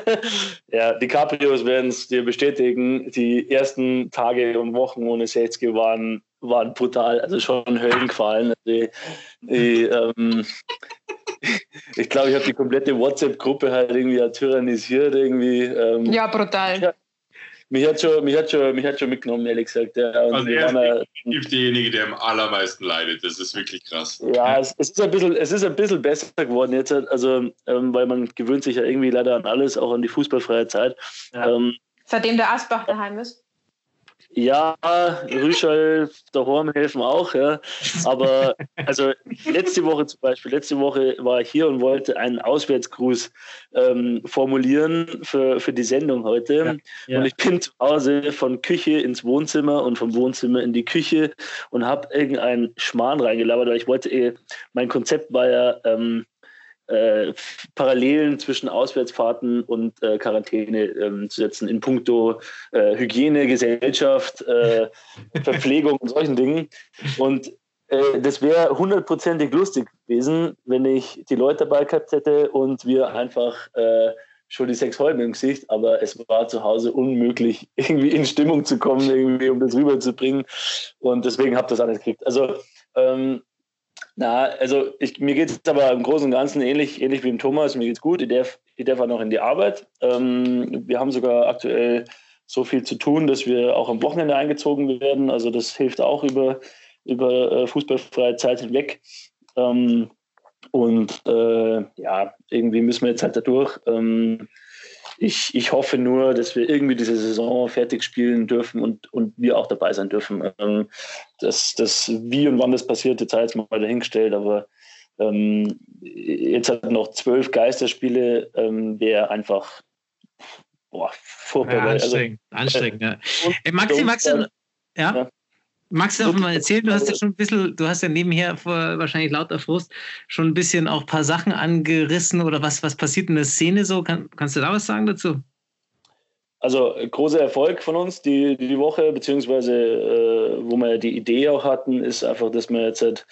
ja, 0.68 0.96
die 0.98 1.08
Caprios 1.08 1.64
werden 1.64 1.88
es 1.88 2.06
dir 2.06 2.24
bestätigen. 2.24 3.10
Die 3.10 3.50
ersten 3.50 4.10
Tage 4.10 4.60
und 4.60 4.74
Wochen 4.74 5.04
ohne 5.04 5.26
Setzke 5.26 5.74
waren 5.74 6.22
waren 6.40 6.74
brutal, 6.74 7.20
also 7.20 7.40
schon 7.40 7.80
Höllenqualen. 7.80 8.54
Also 8.64 8.80
ich, 8.80 8.90
ich, 9.42 9.90
ähm, 9.90 10.46
ich 11.96 12.08
glaube, 12.08 12.30
ich 12.30 12.34
habe 12.34 12.44
die 12.44 12.52
komplette 12.52 12.98
WhatsApp-Gruppe 12.98 13.70
halt 13.70 13.90
irgendwie 13.90 14.20
tyrannisiert. 14.32 15.14
Irgendwie, 15.14 15.64
ähm, 15.64 16.06
ja, 16.06 16.26
brutal. 16.26 16.80
Ja, 16.80 16.94
mich 17.70 17.86
hat, 17.86 18.00
schon, 18.00 18.24
mich, 18.24 18.34
hat 18.34 18.50
schon, 18.50 18.74
mich 18.74 18.84
hat 18.86 18.98
schon 18.98 19.10
mitgenommen, 19.10 19.44
ehrlich 19.44 19.66
gesagt. 19.66 19.96
Ja. 19.96 20.08
Und 20.22 20.34
also 20.34 20.48
er 20.48 21.00
ist 21.00 21.08
definitiv 21.14 21.50
derjenige, 21.50 21.90
der 21.90 22.06
am 22.06 22.14
allermeisten 22.14 22.84
leidet. 22.84 23.22
Das 23.22 23.38
ist 23.38 23.54
wirklich 23.54 23.84
krass. 23.84 24.24
Ja, 24.34 24.58
es, 24.58 24.74
es, 24.78 24.90
ist, 24.90 25.00
ein 25.00 25.10
bisschen, 25.10 25.36
es 25.36 25.52
ist 25.52 25.64
ein 25.64 25.76
bisschen 25.76 26.00
besser 26.00 26.46
geworden 26.46 26.72
jetzt. 26.72 26.92
Also, 26.92 27.50
ähm, 27.66 27.92
weil 27.94 28.06
man 28.06 28.26
gewöhnt 28.34 28.64
sich 28.64 28.76
ja 28.76 28.84
irgendwie 28.84 29.10
leider 29.10 29.36
an 29.36 29.44
alles, 29.44 29.76
auch 29.76 29.92
an 29.92 30.00
die 30.00 30.08
fußballfreie 30.08 30.66
Zeit. 30.66 30.96
Ja. 31.34 31.50
Ähm, 31.50 31.76
Seitdem 32.06 32.38
der 32.38 32.50
Asbach 32.50 32.86
daheim 32.86 33.18
ist. 33.18 33.44
Ja, 34.30 34.76
Rüschel 35.30 36.10
daheim 36.32 36.70
helfen 36.72 37.00
auch, 37.00 37.34
ja. 37.34 37.60
Aber 38.04 38.54
also 38.76 39.12
letzte 39.46 39.84
Woche 39.84 40.06
zum 40.06 40.20
Beispiel, 40.20 40.52
letzte 40.52 40.78
Woche 40.78 41.16
war 41.18 41.40
ich 41.40 41.50
hier 41.50 41.66
und 41.66 41.80
wollte 41.80 42.16
einen 42.16 42.38
Auswärtsgruß 42.38 43.32
ähm, 43.74 44.20
formulieren 44.26 45.20
für, 45.22 45.60
für 45.60 45.72
die 45.72 45.82
Sendung 45.82 46.24
heute. 46.24 46.54
Ja, 46.54 46.76
ja. 47.06 47.18
Und 47.18 47.26
ich 47.26 47.36
bin 47.36 47.60
zu 47.60 47.72
Hause 47.80 48.32
von 48.32 48.60
Küche 48.60 49.00
ins 49.00 49.24
Wohnzimmer 49.24 49.82
und 49.82 49.96
vom 49.96 50.14
Wohnzimmer 50.14 50.62
in 50.62 50.72
die 50.72 50.84
Küche 50.84 51.32
und 51.70 51.86
habe 51.86 52.08
irgendeinen 52.12 52.74
Schmarrn 52.76 53.20
reingelabert, 53.20 53.68
weil 53.68 53.76
ich 53.76 53.88
wollte, 53.88 54.10
eh, 54.10 54.34
mein 54.74 54.88
Konzept 54.88 55.32
war 55.32 55.48
ja, 55.48 55.76
ähm, 55.84 56.26
äh, 56.88 57.32
Parallelen 57.74 58.38
zwischen 58.38 58.68
Auswärtsfahrten 58.68 59.62
und 59.62 60.02
äh, 60.02 60.18
Quarantäne 60.18 60.84
ähm, 60.84 61.30
zu 61.30 61.42
setzen 61.42 61.68
in 61.68 61.80
puncto 61.80 62.40
äh, 62.72 62.96
Hygiene, 62.96 63.46
Gesellschaft, 63.46 64.42
äh, 64.42 64.88
Verpflegung 65.42 65.98
und 65.98 66.08
solchen 66.08 66.36
Dingen. 66.36 66.68
Und 67.18 67.52
äh, 67.88 68.20
das 68.20 68.42
wäre 68.42 68.76
hundertprozentig 68.76 69.52
lustig 69.52 69.88
gewesen, 70.06 70.56
wenn 70.64 70.84
ich 70.84 71.24
die 71.28 71.36
Leute 71.36 71.64
dabei 71.64 71.84
gehabt 71.84 72.12
hätte 72.12 72.50
und 72.50 72.84
wir 72.84 73.08
einfach 73.08 73.68
schon 74.48 74.68
die 74.68 74.74
sechs 74.74 74.98
Häuben 74.98 75.20
im 75.20 75.32
Gesicht, 75.32 75.68
aber 75.70 76.02
es 76.02 76.18
war 76.28 76.48
zu 76.48 76.64
Hause 76.64 76.92
unmöglich, 76.92 77.68
irgendwie 77.76 78.10
in 78.10 78.24
Stimmung 78.24 78.64
zu 78.64 78.78
kommen, 78.78 79.08
irgendwie, 79.08 79.50
um 79.50 79.60
das 79.60 79.74
rüberzubringen. 79.74 80.44
Und 80.98 81.24
deswegen 81.24 81.56
habe 81.56 81.66
ich 81.66 81.70
das 81.70 81.80
alles 81.80 81.98
gekriegt. 81.98 82.26
Also 82.26 82.54
ähm, 82.94 83.42
na, 84.16 84.44
also 84.44 84.94
ich, 84.98 85.20
mir 85.20 85.34
geht 85.34 85.50
es 85.50 85.60
aber 85.68 85.92
im 85.92 86.02
Großen 86.02 86.26
und 86.26 86.32
Ganzen 86.32 86.60
ähnlich, 86.60 87.00
ähnlich 87.00 87.22
wie 87.22 87.28
im 87.28 87.38
Thomas. 87.38 87.76
Mir 87.76 87.86
geht 87.86 87.96
es 87.96 88.00
gut. 88.00 88.20
Ich 88.20 88.28
darf, 88.28 88.58
ich 88.76 88.84
darf 88.84 89.00
auch 89.00 89.06
noch 89.06 89.20
in 89.20 89.30
die 89.30 89.38
Arbeit. 89.38 89.86
Ähm, 90.00 90.84
wir 90.86 90.98
haben 90.98 91.12
sogar 91.12 91.46
aktuell 91.46 92.04
so 92.46 92.64
viel 92.64 92.82
zu 92.82 92.96
tun, 92.96 93.26
dass 93.26 93.46
wir 93.46 93.76
auch 93.76 93.88
am 93.88 94.02
Wochenende 94.02 94.34
eingezogen 94.34 95.00
werden. 95.00 95.30
Also 95.30 95.50
das 95.50 95.76
hilft 95.76 96.00
auch 96.00 96.24
über, 96.24 96.60
über 97.04 97.52
äh, 97.52 97.66
fußballfreie 97.66 98.36
Zeit 98.36 98.60
hinweg. 98.60 99.00
Ähm, 99.56 100.10
und 100.70 101.22
äh, 101.26 101.84
ja, 101.96 102.34
irgendwie 102.50 102.80
müssen 102.80 103.02
wir 103.02 103.10
jetzt 103.10 103.22
halt 103.22 103.36
da 103.36 103.40
durch. 103.40 103.78
Ähm, 103.86 104.48
ich, 105.18 105.54
ich 105.54 105.72
hoffe 105.72 105.98
nur, 105.98 106.32
dass 106.32 106.54
wir 106.54 106.68
irgendwie 106.68 106.94
diese 106.94 107.16
Saison 107.16 107.68
fertig 107.68 108.04
spielen 108.04 108.46
dürfen 108.46 108.80
und, 108.80 109.12
und 109.12 109.34
wir 109.36 109.58
auch 109.58 109.66
dabei 109.66 109.92
sein 109.92 110.08
dürfen. 110.08 110.48
Ähm, 110.58 110.88
das, 111.40 111.74
das, 111.74 112.08
wie 112.08 112.46
und 112.46 112.58
wann 112.58 112.70
das 112.70 112.86
passiert, 112.86 113.20
jetzt 113.20 113.32
sei 113.32 113.42
jetzt 113.42 113.56
mal 113.56 113.66
dahingestellt, 113.68 114.32
aber 114.32 114.68
ähm, 115.18 115.78
jetzt 116.00 116.68
hat 116.68 116.88
noch 116.90 117.08
zwölf 117.08 117.50
Geisterspiele, 117.50 118.50
ähm, 118.54 119.00
wäre 119.00 119.30
einfach 119.30 119.82
boah, 120.90 121.10
furchtbar. 121.12 121.76
Ja, 121.76 121.92
anstrengend, 121.92 122.40
also, 122.50 122.62
anstrengend, 122.62 123.02
ja. 123.02 123.18
Ey, 123.64 123.72
Maxi, 123.72 124.04
Maxi, 124.04 124.28
ja? 124.28 124.46
ja. 124.96 125.30
Magst 125.90 126.20
du 126.20 126.24
doch 126.24 126.34
mal 126.34 126.52
erzählen, 126.52 126.84
du 126.84 126.92
hast 126.92 127.08
ja 127.08 127.14
schon 127.14 127.30
ein 127.30 127.34
bisschen, 127.34 127.74
du 127.74 127.88
hast 127.88 128.02
ja 128.02 128.10
nebenher 128.10 128.56
vor 128.58 128.98
wahrscheinlich 128.98 129.32
lauter 129.32 129.58
Frust 129.58 129.90
schon 130.26 130.48
ein 130.48 130.54
bisschen 130.54 130.86
auch 130.86 131.00
ein 131.00 131.06
paar 131.06 131.24
Sachen 131.24 131.52
angerissen 131.52 132.42
oder 132.42 132.62
was, 132.62 132.82
was 132.82 132.94
passiert 132.94 133.30
in 133.30 133.36
der 133.36 133.44
Szene 133.44 133.86
so? 133.86 134.02
Kann, 134.02 134.28
kannst 134.36 134.54
du 134.56 134.60
da 134.60 134.70
was 134.70 134.84
sagen 134.84 135.06
dazu? 135.06 135.36
Also 136.60 136.94
großer 137.10 137.40
Erfolg 137.40 137.82
von 137.82 137.94
uns 137.94 138.20
die, 138.20 138.56
die 138.56 138.78
Woche, 138.78 139.12
beziehungsweise 139.12 139.72
äh, 139.72 140.58
wo 140.60 140.76
wir 140.76 140.98
die 140.98 141.16
Idee 141.16 141.48
auch 141.48 141.62
hatten, 141.62 142.02
ist 142.02 142.24
einfach, 142.24 142.50
dass 142.50 142.68
wir 142.68 142.82
jetzt 142.82 143.00
halt, 143.00 143.26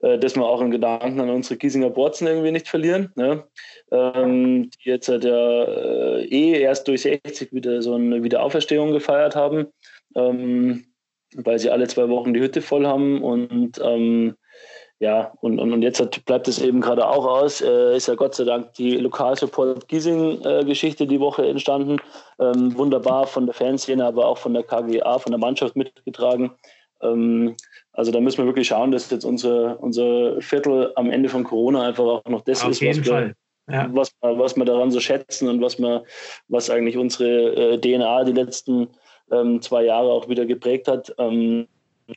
äh, 0.00 0.18
dass 0.18 0.34
wir 0.34 0.44
auch 0.44 0.60
einen 0.60 0.72
Gedanken 0.72 1.20
an 1.20 1.30
unsere 1.30 1.56
Giesinger 1.56 1.90
Borzen 1.90 2.26
irgendwie 2.26 2.50
nicht 2.50 2.66
verlieren. 2.66 3.12
Ne? 3.14 3.44
Ähm, 3.92 4.68
die 4.70 4.88
jetzt 4.88 5.08
halt 5.08 5.24
ja 5.24 5.62
äh, 5.62 6.24
eh 6.24 6.60
erst 6.60 6.88
durch 6.88 7.02
60 7.02 7.52
wieder 7.52 7.80
so 7.82 7.94
eine 7.94 8.24
Wiederauferstehung 8.24 8.90
gefeiert 8.90 9.36
haben, 9.36 9.68
ähm, 10.16 10.86
weil 11.44 11.58
sie 11.58 11.70
alle 11.70 11.86
zwei 11.88 12.08
Wochen 12.08 12.34
die 12.34 12.40
Hütte 12.40 12.62
voll 12.62 12.86
haben 12.86 13.22
und 13.22 13.80
ähm, 13.82 14.36
ja, 14.98 15.32
und, 15.42 15.58
und, 15.58 15.72
und 15.74 15.82
jetzt 15.82 16.24
bleibt 16.24 16.48
es 16.48 16.60
eben 16.60 16.80
gerade 16.80 17.06
auch 17.06 17.26
aus. 17.26 17.60
Äh, 17.60 17.96
ist 17.96 18.08
ja 18.08 18.14
Gott 18.14 18.34
sei 18.34 18.44
Dank 18.44 18.72
die 18.74 18.96
Lokalsupport 18.96 19.88
Giesing-Geschichte 19.88 21.04
äh, 21.04 21.06
die 21.06 21.20
Woche 21.20 21.46
entstanden. 21.46 21.98
Ähm, 22.38 22.76
wunderbar 22.78 23.26
von 23.26 23.44
der 23.44 23.54
Fanszene, 23.54 24.06
aber 24.06 24.26
auch 24.26 24.38
von 24.38 24.54
der 24.54 24.62
KGA, 24.62 25.18
von 25.18 25.32
der 25.32 25.38
Mannschaft 25.38 25.76
mitgetragen. 25.76 26.52
Ähm, 27.02 27.56
also 27.92 28.10
da 28.10 28.20
müssen 28.20 28.38
wir 28.38 28.46
wirklich 28.46 28.68
schauen, 28.68 28.90
dass 28.90 29.10
jetzt 29.10 29.24
unser, 29.24 29.82
unser 29.82 30.40
Viertel 30.40 30.92
am 30.96 31.10
Ende 31.10 31.28
von 31.28 31.44
Corona 31.44 31.88
einfach 31.88 32.04
auch 32.04 32.24
noch 32.24 32.40
das 32.42 32.62
Auf 32.64 32.70
ist, 32.70 32.80
jeden 32.80 33.00
was 33.00 33.06
wir. 33.06 33.34
Ja. 33.68 33.90
was, 33.92 34.12
was 34.20 34.56
wir 34.56 34.64
daran 34.64 34.92
so 34.92 35.00
schätzen 35.00 35.48
und 35.48 35.60
was, 35.60 35.78
wir, 35.78 36.04
was 36.46 36.70
eigentlich 36.70 36.96
unsere 36.96 37.74
äh, 37.74 37.80
DNA 37.80 38.22
die 38.22 38.32
letzten 38.32 38.88
ähm, 39.30 39.60
zwei 39.62 39.84
Jahre 39.84 40.10
auch 40.10 40.28
wieder 40.28 40.46
geprägt 40.46 40.88
hat. 40.88 41.14
Ähm, 41.18 41.68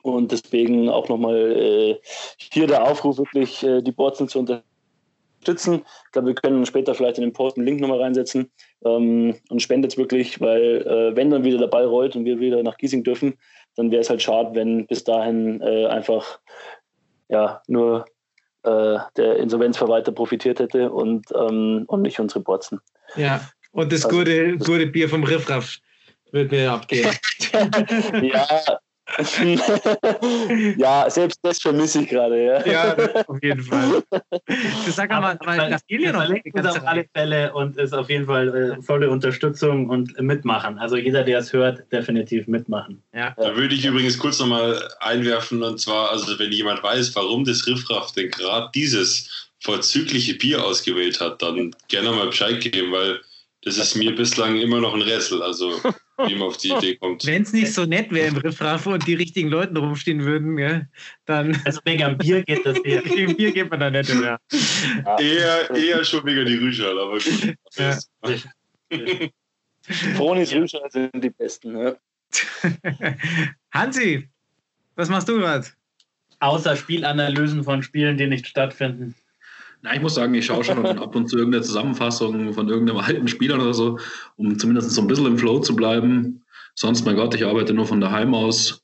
und 0.04 0.32
deswegen 0.32 0.88
auch 0.90 1.10
nochmal 1.10 1.36
äh, 1.36 2.00
hier 2.38 2.68
der 2.68 2.84
Aufruf, 2.84 3.18
wirklich 3.18 3.64
äh, 3.64 3.82
die 3.82 3.92
Borzen 3.92 4.28
zu 4.28 4.38
unterstützen. 4.40 5.84
Ich 6.06 6.12
glaube, 6.12 6.28
wir 6.28 6.36
können 6.36 6.66
später 6.66 6.94
vielleicht 6.94 7.18
in 7.18 7.24
den 7.24 7.34
Post 7.34 7.58
einen 7.58 7.66
Link 7.66 7.82
nochmal 7.82 8.02
reinsetzen 8.02 8.52
ähm, 8.86 9.36
und 9.50 9.62
spendet 9.62 9.98
wirklich, 9.98 10.40
weil 10.42 10.86
äh, 10.86 11.16
wenn 11.16 11.32
dann 11.32 11.44
wieder 11.44 11.58
der 11.58 11.68
Ball 11.68 11.86
rollt 11.86 12.16
und 12.16 12.26
wir 12.26 12.40
wieder 12.40 12.62
nach 12.62 12.78
Giesing 12.78 13.04
dürfen, 13.04 13.34
dann 13.76 13.90
wäre 13.90 14.02
es 14.02 14.10
halt 14.10 14.22
schade, 14.22 14.52
wenn 14.54 14.86
bis 14.86 15.04
dahin 15.04 15.60
äh, 15.62 15.88
einfach 15.88 16.40
ja, 17.30 17.62
nur 17.68 18.06
äh, 18.64 18.98
der 19.18 19.38
Insolvenzverwalter 19.38 20.12
profitiert 20.12 20.60
hätte 20.60 20.92
und, 20.92 21.26
ähm, 21.36 21.86
und 21.88 22.02
nicht 22.02 22.20
unsere 22.20 22.42
Borzen. 22.42 22.80
Ja. 23.16 23.42
Und 23.72 23.92
das 23.92 24.06
Also, 24.06 24.18
gute, 24.18 24.58
das- 24.58 24.68
gute 24.68 24.88
Bier 24.88 25.08
vom 25.10 25.24
Riffraff 25.24 25.78
wird 26.32 26.52
mir 26.52 26.72
abgehen. 26.72 27.14
ja. 28.22 28.48
ja, 30.78 31.10
selbst 31.10 31.40
das 31.42 31.60
vermisse 31.60 32.02
ich 32.02 32.10
gerade, 32.10 32.44
ja. 32.44 32.66
ja, 32.66 32.96
auf 33.28 33.42
jeden 33.42 33.64
Fall. 33.64 34.04
Du 34.86 34.92
sag 34.92 35.10
mal, 35.10 35.38
aber 35.40 35.70
das 35.70 35.82
fehlt 35.88 36.02
ja 36.02 36.12
noch 36.12 36.28
ganze 36.54 36.72
auf 36.72 36.88
alle 36.88 37.06
Fälle 37.16 37.54
und 37.54 37.78
ist 37.78 37.94
auf 37.94 38.10
jeden 38.10 38.26
Fall 38.26 38.56
äh, 38.56 38.82
volle 38.82 39.10
Unterstützung 39.10 39.90
und 39.90 40.20
mitmachen. 40.22 40.78
Also 40.78 40.96
jeder, 40.96 41.24
der 41.24 41.40
es 41.40 41.52
hört, 41.54 41.92
definitiv 41.92 42.48
mitmachen. 42.48 43.02
Ja. 43.14 43.34
Da 43.38 43.56
würde 43.56 43.74
ich 43.74 43.86
übrigens 43.86 44.18
kurz 44.18 44.40
nochmal 44.40 44.80
einwerfen, 45.00 45.64
und 45.64 45.80
zwar, 45.80 46.12
also 46.12 46.38
wenn 46.38 46.52
jemand 46.52 46.84
weiß, 46.84 47.16
warum 47.16 47.46
das 47.46 47.66
Riffraff 47.66 48.12
denn 48.12 48.30
gerade 48.30 48.70
dieses 48.76 49.50
vorzügliche 49.60 50.36
Bier 50.36 50.64
ausgewählt 50.64 51.20
hat, 51.20 51.42
dann 51.42 51.76
gerne 51.88 52.12
mal 52.12 52.28
Bescheid 52.28 52.62
geben, 52.62 52.92
weil 52.92 53.20
das 53.64 53.78
ist 53.78 53.96
mir 53.96 54.16
bislang 54.16 54.58
immer 54.58 54.80
noch 54.80 54.94
ein 54.94 55.02
Rätsel, 55.02 55.42
also 55.42 55.72
wie 56.26 56.36
man 56.36 56.48
auf 56.48 56.58
die 56.58 56.70
Idee 56.70 56.96
kommt. 56.96 57.26
Wenn 57.26 57.42
es 57.42 57.52
nicht 57.52 57.74
so 57.74 57.86
nett 57.86 58.12
wäre 58.12 58.28
im 58.28 58.38
Riffraff 58.38 58.86
und 58.86 59.06
die 59.06 59.16
richtigen 59.16 59.50
Leute 59.50 59.78
rumstehen 59.78 60.24
würden, 60.24 60.58
ja, 60.58 60.84
dann 61.26 61.62
Also 61.66 61.82
wegen 61.84 62.04
am 62.04 62.18
Bier 62.18 62.44
geht 62.44 62.66
das 62.66 62.78
hier. 62.84 63.06
im 63.18 63.36
Bier 63.36 63.52
geht 63.52 63.70
man 63.70 63.80
da 63.80 63.90
nicht 63.90 64.10
hin, 64.10 64.24
ja. 64.24 64.40
Eher, 65.20 65.70
eher 65.72 66.04
schon 66.06 66.26
wegen 66.26 66.46
die 66.46 66.56
Rüschel, 66.56 66.98
aber 66.98 67.20
gut. 67.20 67.56
Ja. 67.76 67.98
Fronis 70.16 70.54
Rüscher 70.54 70.82
sind 70.90 71.22
die 71.22 71.30
besten. 71.30 71.78
Ja. 71.78 71.96
Hansi, 73.72 74.30
was 74.96 75.10
machst 75.10 75.28
du 75.28 75.40
gerade? 75.40 75.68
Außer 76.40 76.78
Spielanalysen 76.78 77.64
von 77.64 77.84
Spielen, 77.84 78.18
die 78.18 78.28
nicht 78.28 78.48
stattfinden. 78.48 79.16
Na, 79.82 79.96
ich 79.96 80.02
muss 80.02 80.16
sagen, 80.16 80.34
ich 80.34 80.46
schaue 80.46 80.64
schon 80.64 80.86
ab 80.86 81.16
und 81.16 81.30
zu 81.30 81.38
irgendeine 81.38 81.64
Zusammenfassung 81.64 82.54
von 82.54 82.68
irgendeinem 82.68 83.00
alten 83.00 83.28
Spieler 83.28 83.56
oder 83.56 83.74
so, 83.74 83.98
um 84.36 84.58
zumindest 84.60 84.92
so 84.92 85.02
ein 85.02 85.08
bisschen 85.08 85.26
im 85.26 85.38
Flow 85.38 85.60
zu 85.60 85.76
bleiben. 85.76 86.44
Sonst, 86.76 87.06
mein 87.06 87.16
Gott, 87.16 87.34
ich 87.36 87.46
arbeite 87.46 87.74
nur 87.74 87.86
von 87.86 88.02
daheim 88.02 88.34
aus, 88.34 88.84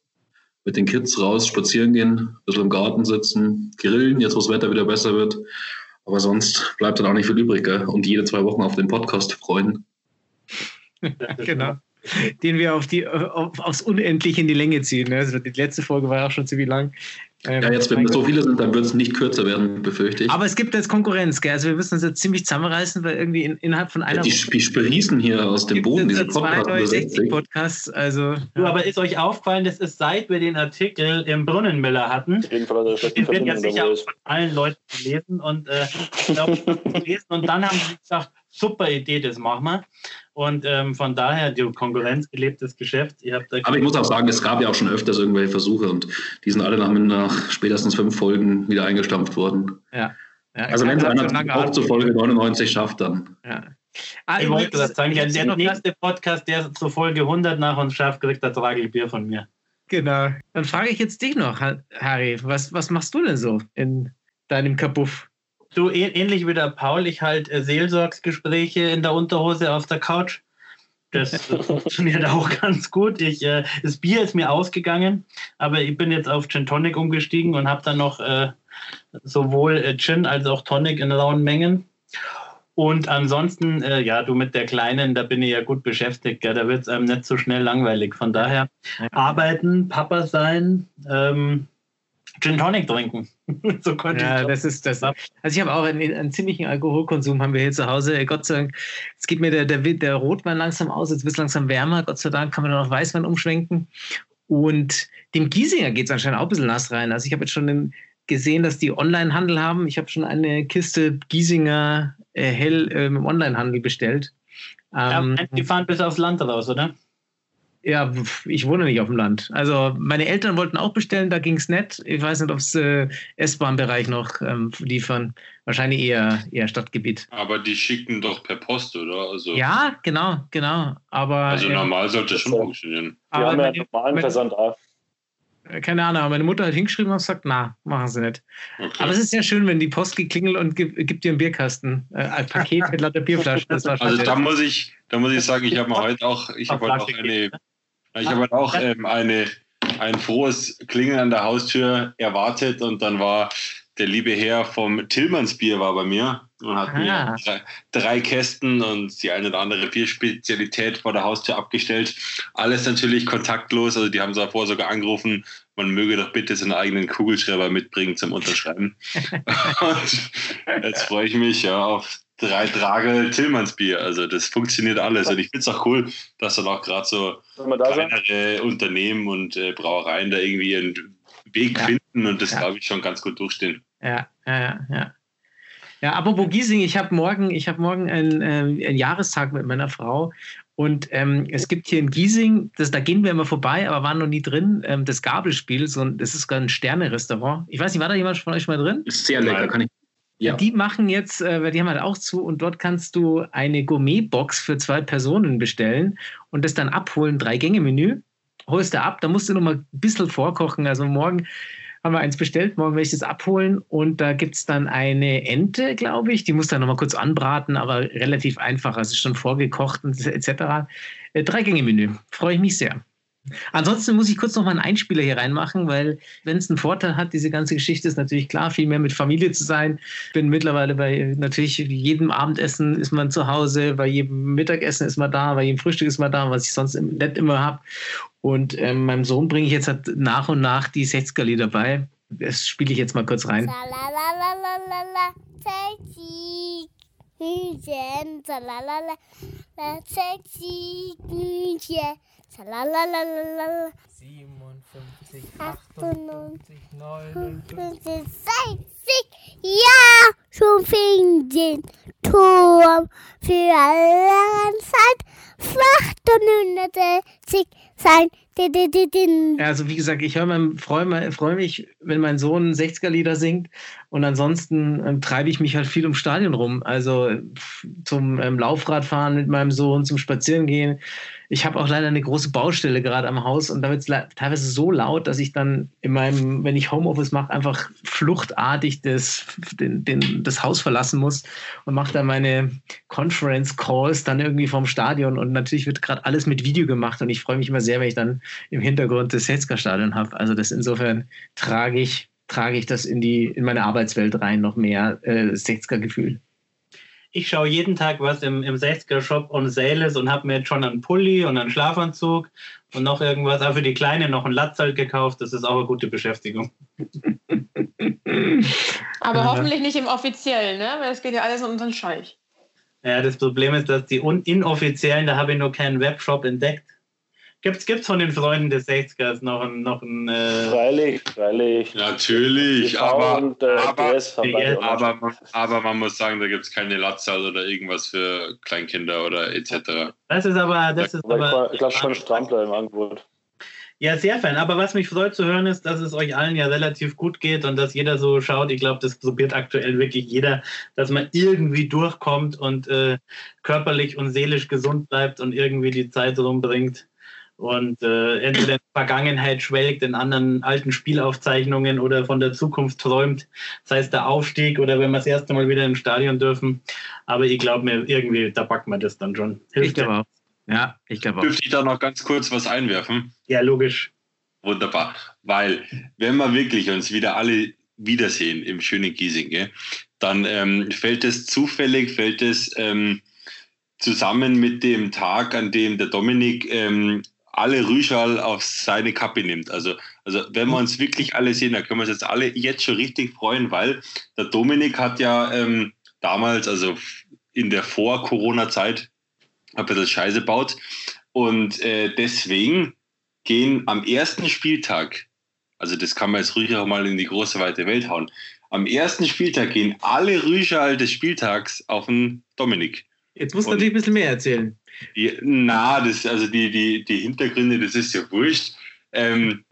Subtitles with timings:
[0.63, 4.49] mit den Kids raus, spazieren gehen, ein bisschen im Garten sitzen, grillen, jetzt wo das
[4.49, 5.37] Wetter wieder besser wird.
[6.05, 7.63] Aber sonst bleibt dann auch nicht viel übrig.
[7.63, 7.85] Gell?
[7.85, 9.85] Und jede zwei Wochen auf den Podcast freuen.
[11.37, 11.75] Genau.
[12.43, 15.09] Den wir auf die, auf, aufs Unendliche in die Länge ziehen.
[15.09, 15.17] ne?
[15.17, 16.91] Also die letzte Folge war ja auch schon ziemlich lang.
[17.47, 20.23] Ähm, Ja, jetzt, wenn es so viele sind, dann wird es nicht kürzer werden, befürchte
[20.23, 20.31] ich.
[20.31, 21.51] Aber es gibt jetzt Konkurrenz, gell?
[21.51, 24.59] Also wir müssen uns jetzt ziemlich zusammenreißen, weil irgendwie in, innerhalb von einer die, die
[24.61, 26.89] sprießen hier aus dem Boden, es diese Podcasts.
[26.89, 27.89] 60 Podcasts.
[27.89, 32.41] Also Du, aber ist euch aufgefallen, das ist seit wir den Artikel im Brunnenmiller hatten,
[32.41, 35.85] den wird ja Verbindung sicher er von allen Leuten gelesen und äh,
[36.17, 36.57] ich glaube,
[36.93, 39.83] gelesen und dann haben sie gesagt, super Idee, das machen wir.
[40.33, 43.21] Und ähm, von daher, die Konkurrenz gelebtes Geschäft.
[43.21, 45.51] Ihr habt da Aber ich muss auch sagen, es gab ja auch schon öfters irgendwelche
[45.51, 46.07] Versuche und
[46.43, 49.79] die sind alle nach, nach spätestens fünf Folgen wieder eingestampft worden.
[49.93, 50.13] ja.
[50.57, 51.87] ja Also wenn es einer auch zu Atem.
[51.87, 53.35] Folge 99 schafft, dann.
[53.45, 53.63] Ja.
[54.25, 57.59] Ah, ich wollte das sagen, der, der noch ganz- nächste Podcast, der zur Folge 100
[57.59, 59.47] nach uns schafft, kriegt das Ragelbier von mir.
[59.87, 60.29] Genau.
[60.53, 64.09] Dann frage ich jetzt dich noch, Ha- Harry, was, was machst du denn so in
[64.49, 65.29] deinem Kabuff?
[65.75, 69.99] Du, äh- ähnlich wie der Paul, ich halt äh, Seelsorgsgespräche in der Unterhose auf der
[69.99, 70.39] Couch.
[71.11, 73.21] Das funktioniert auch ganz gut.
[73.21, 75.25] Ich, äh, das Bier ist mir ausgegangen,
[75.57, 78.51] aber ich bin jetzt auf Gin Tonic umgestiegen und habe dann noch äh,
[79.23, 81.85] sowohl äh, Gin als auch Tonic in rauen Mengen.
[82.75, 86.41] Und ansonsten, äh, ja, du mit der Kleinen, da bin ich ja gut beschäftigt.
[86.41, 86.53] Gell?
[86.53, 88.15] Da wird es einem nicht so schnell langweilig.
[88.15, 88.67] Von daher
[89.11, 91.67] arbeiten, Papa sein, ähm,
[92.41, 93.27] Gin Tonic trinken.
[93.81, 95.01] so konnte Ja, ich das ist das.
[95.03, 95.15] Also
[95.45, 98.25] ich habe auch einen, einen ziemlichen Alkoholkonsum haben wir hier zu Hause.
[98.25, 98.77] Gott sei Dank,
[99.17, 102.03] es geht mir der, der, der Rotwein langsam aus, jetzt wird es langsam wärmer.
[102.03, 103.87] Gott sei Dank kann man dann auf Weißwein umschwenken.
[104.47, 107.11] Und dem Giesinger geht es anscheinend auch ein bisschen nass rein.
[107.11, 107.93] Also ich habe jetzt schon den,
[108.27, 109.87] gesehen, dass die Onlinehandel haben.
[109.87, 114.33] Ich habe schon eine Kiste Giesinger äh, Hell ähm, im Onlinehandel bestellt.
[114.93, 116.93] Ja, Ähm, die fahren bis aufs Land raus, oder?
[117.85, 118.11] Ja,
[118.45, 119.49] ich wohne nicht auf dem Land.
[119.53, 122.01] Also meine Eltern wollten auch bestellen, da ging es nicht.
[122.05, 125.35] Ich weiß nicht, ob es äh, S-Bahn-Bereich noch ähm, liefern.
[125.65, 127.27] Wahrscheinlich eher, eher Stadtgebiet.
[127.29, 129.29] Aber die schicken doch per Post, oder?
[129.29, 130.95] Also, Ja, genau, genau.
[131.11, 133.17] Aber, also äh, normal sollte schon funktionieren.
[133.31, 134.53] Wir aber haben ja einen normalen Versand
[135.69, 138.43] äh, keine Ahnung, aber meine Mutter hat hingeschrieben und gesagt, na, machen sie nicht.
[138.79, 138.91] Okay.
[138.99, 142.07] Aber es ist sehr schön, wenn die Post geklingelt und gibt, gibt dir einen Bierkasten,
[142.13, 143.67] äh, ein Paket mit lauter Bierflaschen.
[143.69, 146.49] Das war schon Also da muss ich, da muss ich sagen, ich habe heute auch,
[146.51, 147.51] ich habe heute auch eine,
[148.15, 149.47] ich habe heute auch ähm, eine
[149.99, 153.49] ein frohes Klingeln an der Haustür erwartet und dann war
[153.97, 156.99] der liebe Herr vom Tillmannsbier war bei mir und hat ah.
[156.99, 162.13] mir drei, drei, Kästen und die eine oder andere Bierspezialität vor der Haustür abgestellt.
[162.55, 165.45] Alles natürlich kontaktlos, also die haben davor sogar angerufen,
[165.77, 168.97] man möge doch bitte seinen eigenen Kugelschreiber mitbringen zum Unterschreiben.
[169.81, 173.99] und jetzt freue ich mich ja auf drei Trage Tillmannsbier.
[173.99, 175.27] Also das funktioniert alles.
[175.27, 179.71] Und ich finde es auch cool, dass dann auch gerade so kleinere Unternehmen und äh,
[179.71, 181.15] Brauereien da irgendwie ihren
[181.51, 181.85] Weg ja.
[181.85, 182.59] finden und das, ja.
[182.59, 183.83] glaube ich, schon ganz gut durchstehen.
[184.01, 184.79] Ja, ja, ja.
[184.91, 185.13] ja.
[186.01, 189.89] Ja, apropos Giesing, ich habe morgen, ich hab morgen einen, äh, einen Jahrestag mit meiner
[189.89, 190.33] Frau
[190.75, 194.19] und ähm, es gibt hier in Giesing, das, da gehen wir immer vorbei, aber waren
[194.19, 197.65] noch nie drin, ähm, das Gabelspiel, so, das ist sogar ein Sterne-Restaurant.
[197.69, 199.03] Ich weiß nicht, war da jemand von euch mal drin?
[199.05, 199.87] Ist sehr lecker, kann ich
[200.37, 200.55] ja.
[200.55, 203.85] Die machen jetzt, äh, weil die haben halt auch zu und dort kannst du eine
[203.85, 208.21] Gourmet-Box für zwei Personen bestellen und das dann abholen, Drei-Gänge-Menü.
[208.67, 210.87] Holst du ab, da musst du noch mal ein bisschen vorkochen.
[210.87, 211.47] Also morgen
[212.03, 215.47] haben wir eins bestellt, morgen werde ich das abholen und da gibt es dann eine
[215.47, 216.43] Ente, glaube ich.
[216.43, 220.87] Die muss dann noch mal kurz anbraten, aber relativ einfach, also schon vorgekocht und etc.
[221.33, 222.11] Äh, Drei-Gänge-Menü.
[222.31, 223.03] Freue ich mich sehr.
[223.71, 227.15] Ansonsten muss ich kurz noch mal einen Einspieler hier reinmachen, weil wenn es einen Vorteil
[227.15, 229.99] hat, diese ganze Geschichte ist natürlich klar, viel mehr mit Familie zu sein.
[230.33, 235.31] Bin mittlerweile bei natürlich jedem Abendessen ist man zu Hause, bei jedem Mittagessen ist man
[235.31, 237.79] da, bei jedem Frühstück ist man da, was ich sonst nicht immer habe.
[238.41, 242.07] Und ähm, meinem Sohn bringe ich jetzt halt nach und nach die 60er-Lieder bei.
[242.29, 243.69] Das spiele ich jetzt mal kurz rein.
[252.55, 253.91] Hühnchen, sexy Hühnchen.
[253.91, 253.91] Schalalala.
[254.19, 258.87] 57, 58, 59, 60.
[259.61, 261.83] Ja, schon fing den
[262.21, 263.09] Turm
[263.41, 265.19] für alle Zeit.
[265.59, 268.29] 860 sein.
[269.59, 273.69] Also wie gesagt, ich freue freu mich, wenn mein Sohn 60er-Lieder singt.
[274.09, 276.81] Und ansonsten ähm, treibe ich mich halt viel im Stadion rum.
[276.83, 277.31] Also
[278.05, 280.99] zum ähm, Laufradfahren mit meinem Sohn, zum Spazierengehen.
[281.49, 283.69] Ich habe auch leider eine große Baustelle gerade am Haus.
[283.69, 287.33] Und da wird es teilweise so laut, dass ich dann in meinem, wenn ich Homeoffice
[287.33, 291.43] mache, einfach fluchtartig das, den, den, das Haus verlassen muss
[291.83, 292.71] und mache dann meine
[293.09, 297.29] Conference Calls dann irgendwie vom Stadion und natürlich wird gerade alles mit Video gemacht und
[297.29, 300.39] ich freue mich immer sehr, wenn ich dann im Hintergrund das Hetzker-Stadion habe.
[300.39, 304.75] Also das insofern trage ich, trage ich das in die, in meine Arbeitswelt rein, noch
[304.75, 306.39] mehr äh, 60er-Gefühl
[307.35, 310.69] ich schaue jeden Tag, was im, im 60er-Shop on sale ist und habe mir jetzt
[310.69, 312.49] schon einen Pulli und einen Schlafanzug
[312.93, 315.41] und noch irgendwas, aber für die Kleine noch ein Latzal gekauft.
[315.41, 316.71] Das ist auch eine gute Beschäftigung.
[319.19, 319.51] Aber ja.
[319.51, 320.95] hoffentlich nicht im offiziellen, ne?
[321.01, 322.37] weil es geht ja alles um unseren Scheich.
[323.05, 326.85] Ja, das Problem ist, dass die inoffiziellen, da habe ich nur keinen Webshop entdeckt.
[327.61, 329.81] Gibt es von den Freunden des 60ers noch ein.
[329.81, 331.95] Noch ein äh freilich, freilich.
[331.95, 334.17] Natürlich, aber, und, äh, aber,
[334.81, 339.55] aber, aber, man muss sagen, da gibt es keine Latzal oder irgendwas für Kleinkinder oder
[339.55, 340.13] etc.
[340.27, 340.93] Das ist aber.
[340.93, 343.25] Das ist aber ich glaube schon Strampler im Angebot.
[343.99, 344.57] Ja, sehr fein.
[344.57, 347.63] Aber was mich freut zu hören, ist, dass es euch allen ja relativ gut geht
[347.63, 348.69] und dass jeder so schaut.
[348.71, 350.63] Ich glaube, das probiert aktuell wirklich jeder,
[350.95, 353.17] dass man irgendwie durchkommt und äh,
[353.63, 357.07] körperlich und seelisch gesund bleibt und irgendwie die Zeit rumbringt
[357.57, 362.99] und äh, entweder in der Vergangenheit schwelgt, in anderen alten Spielaufzeichnungen oder von der Zukunft
[362.99, 363.47] träumt,
[363.83, 366.81] sei es der Aufstieg oder wenn wir das erste Mal wieder im Stadion dürfen.
[367.25, 369.61] Aber ich glaube mir, irgendwie, da packt man das dann schon.
[369.71, 370.34] Hilft ich glaube auch.
[370.67, 371.43] Ja, ich glaube auch.
[371.43, 373.33] Dürfte ich da noch ganz kurz was einwerfen?
[373.47, 374.11] Ja, logisch.
[374.63, 375.15] Wunderbar.
[375.43, 375.85] Weil,
[376.17, 379.71] wenn wir wirklich uns wieder alle wiedersehen im schönen Giesing, gell,
[380.19, 383.21] dann ähm, fällt es zufällig, fällt es ähm,
[383.99, 387.21] zusammen mit dem Tag, an dem der Dominik ähm,
[387.53, 389.71] alle Rüschal auf seine Kappe nimmt.
[389.71, 392.83] Also, also wenn wir uns wirklich alle sehen, dann können wir uns jetzt alle jetzt
[392.83, 394.01] schon richtig freuen, weil
[394.37, 396.97] der Dominik hat ja ähm, damals, also
[397.53, 399.09] in der Vor-Corona-Zeit,
[399.75, 400.75] ein bisschen Scheiße baut.
[401.31, 402.93] Und äh, deswegen
[403.43, 405.25] gehen am ersten Spieltag,
[405.77, 408.31] also das kann man jetzt ruhig auch mal in die große weite Welt hauen,
[408.71, 413.05] am ersten Spieltag gehen alle Rüschal des Spieltags auf den Dominik.
[413.35, 414.77] Jetzt musst du natürlich ein bisschen mehr erzählen.
[415.13, 418.73] Ja, na, das, also die, die, die Hintergründe, das ist ja wurscht.
[419.11, 419.63] Ähm,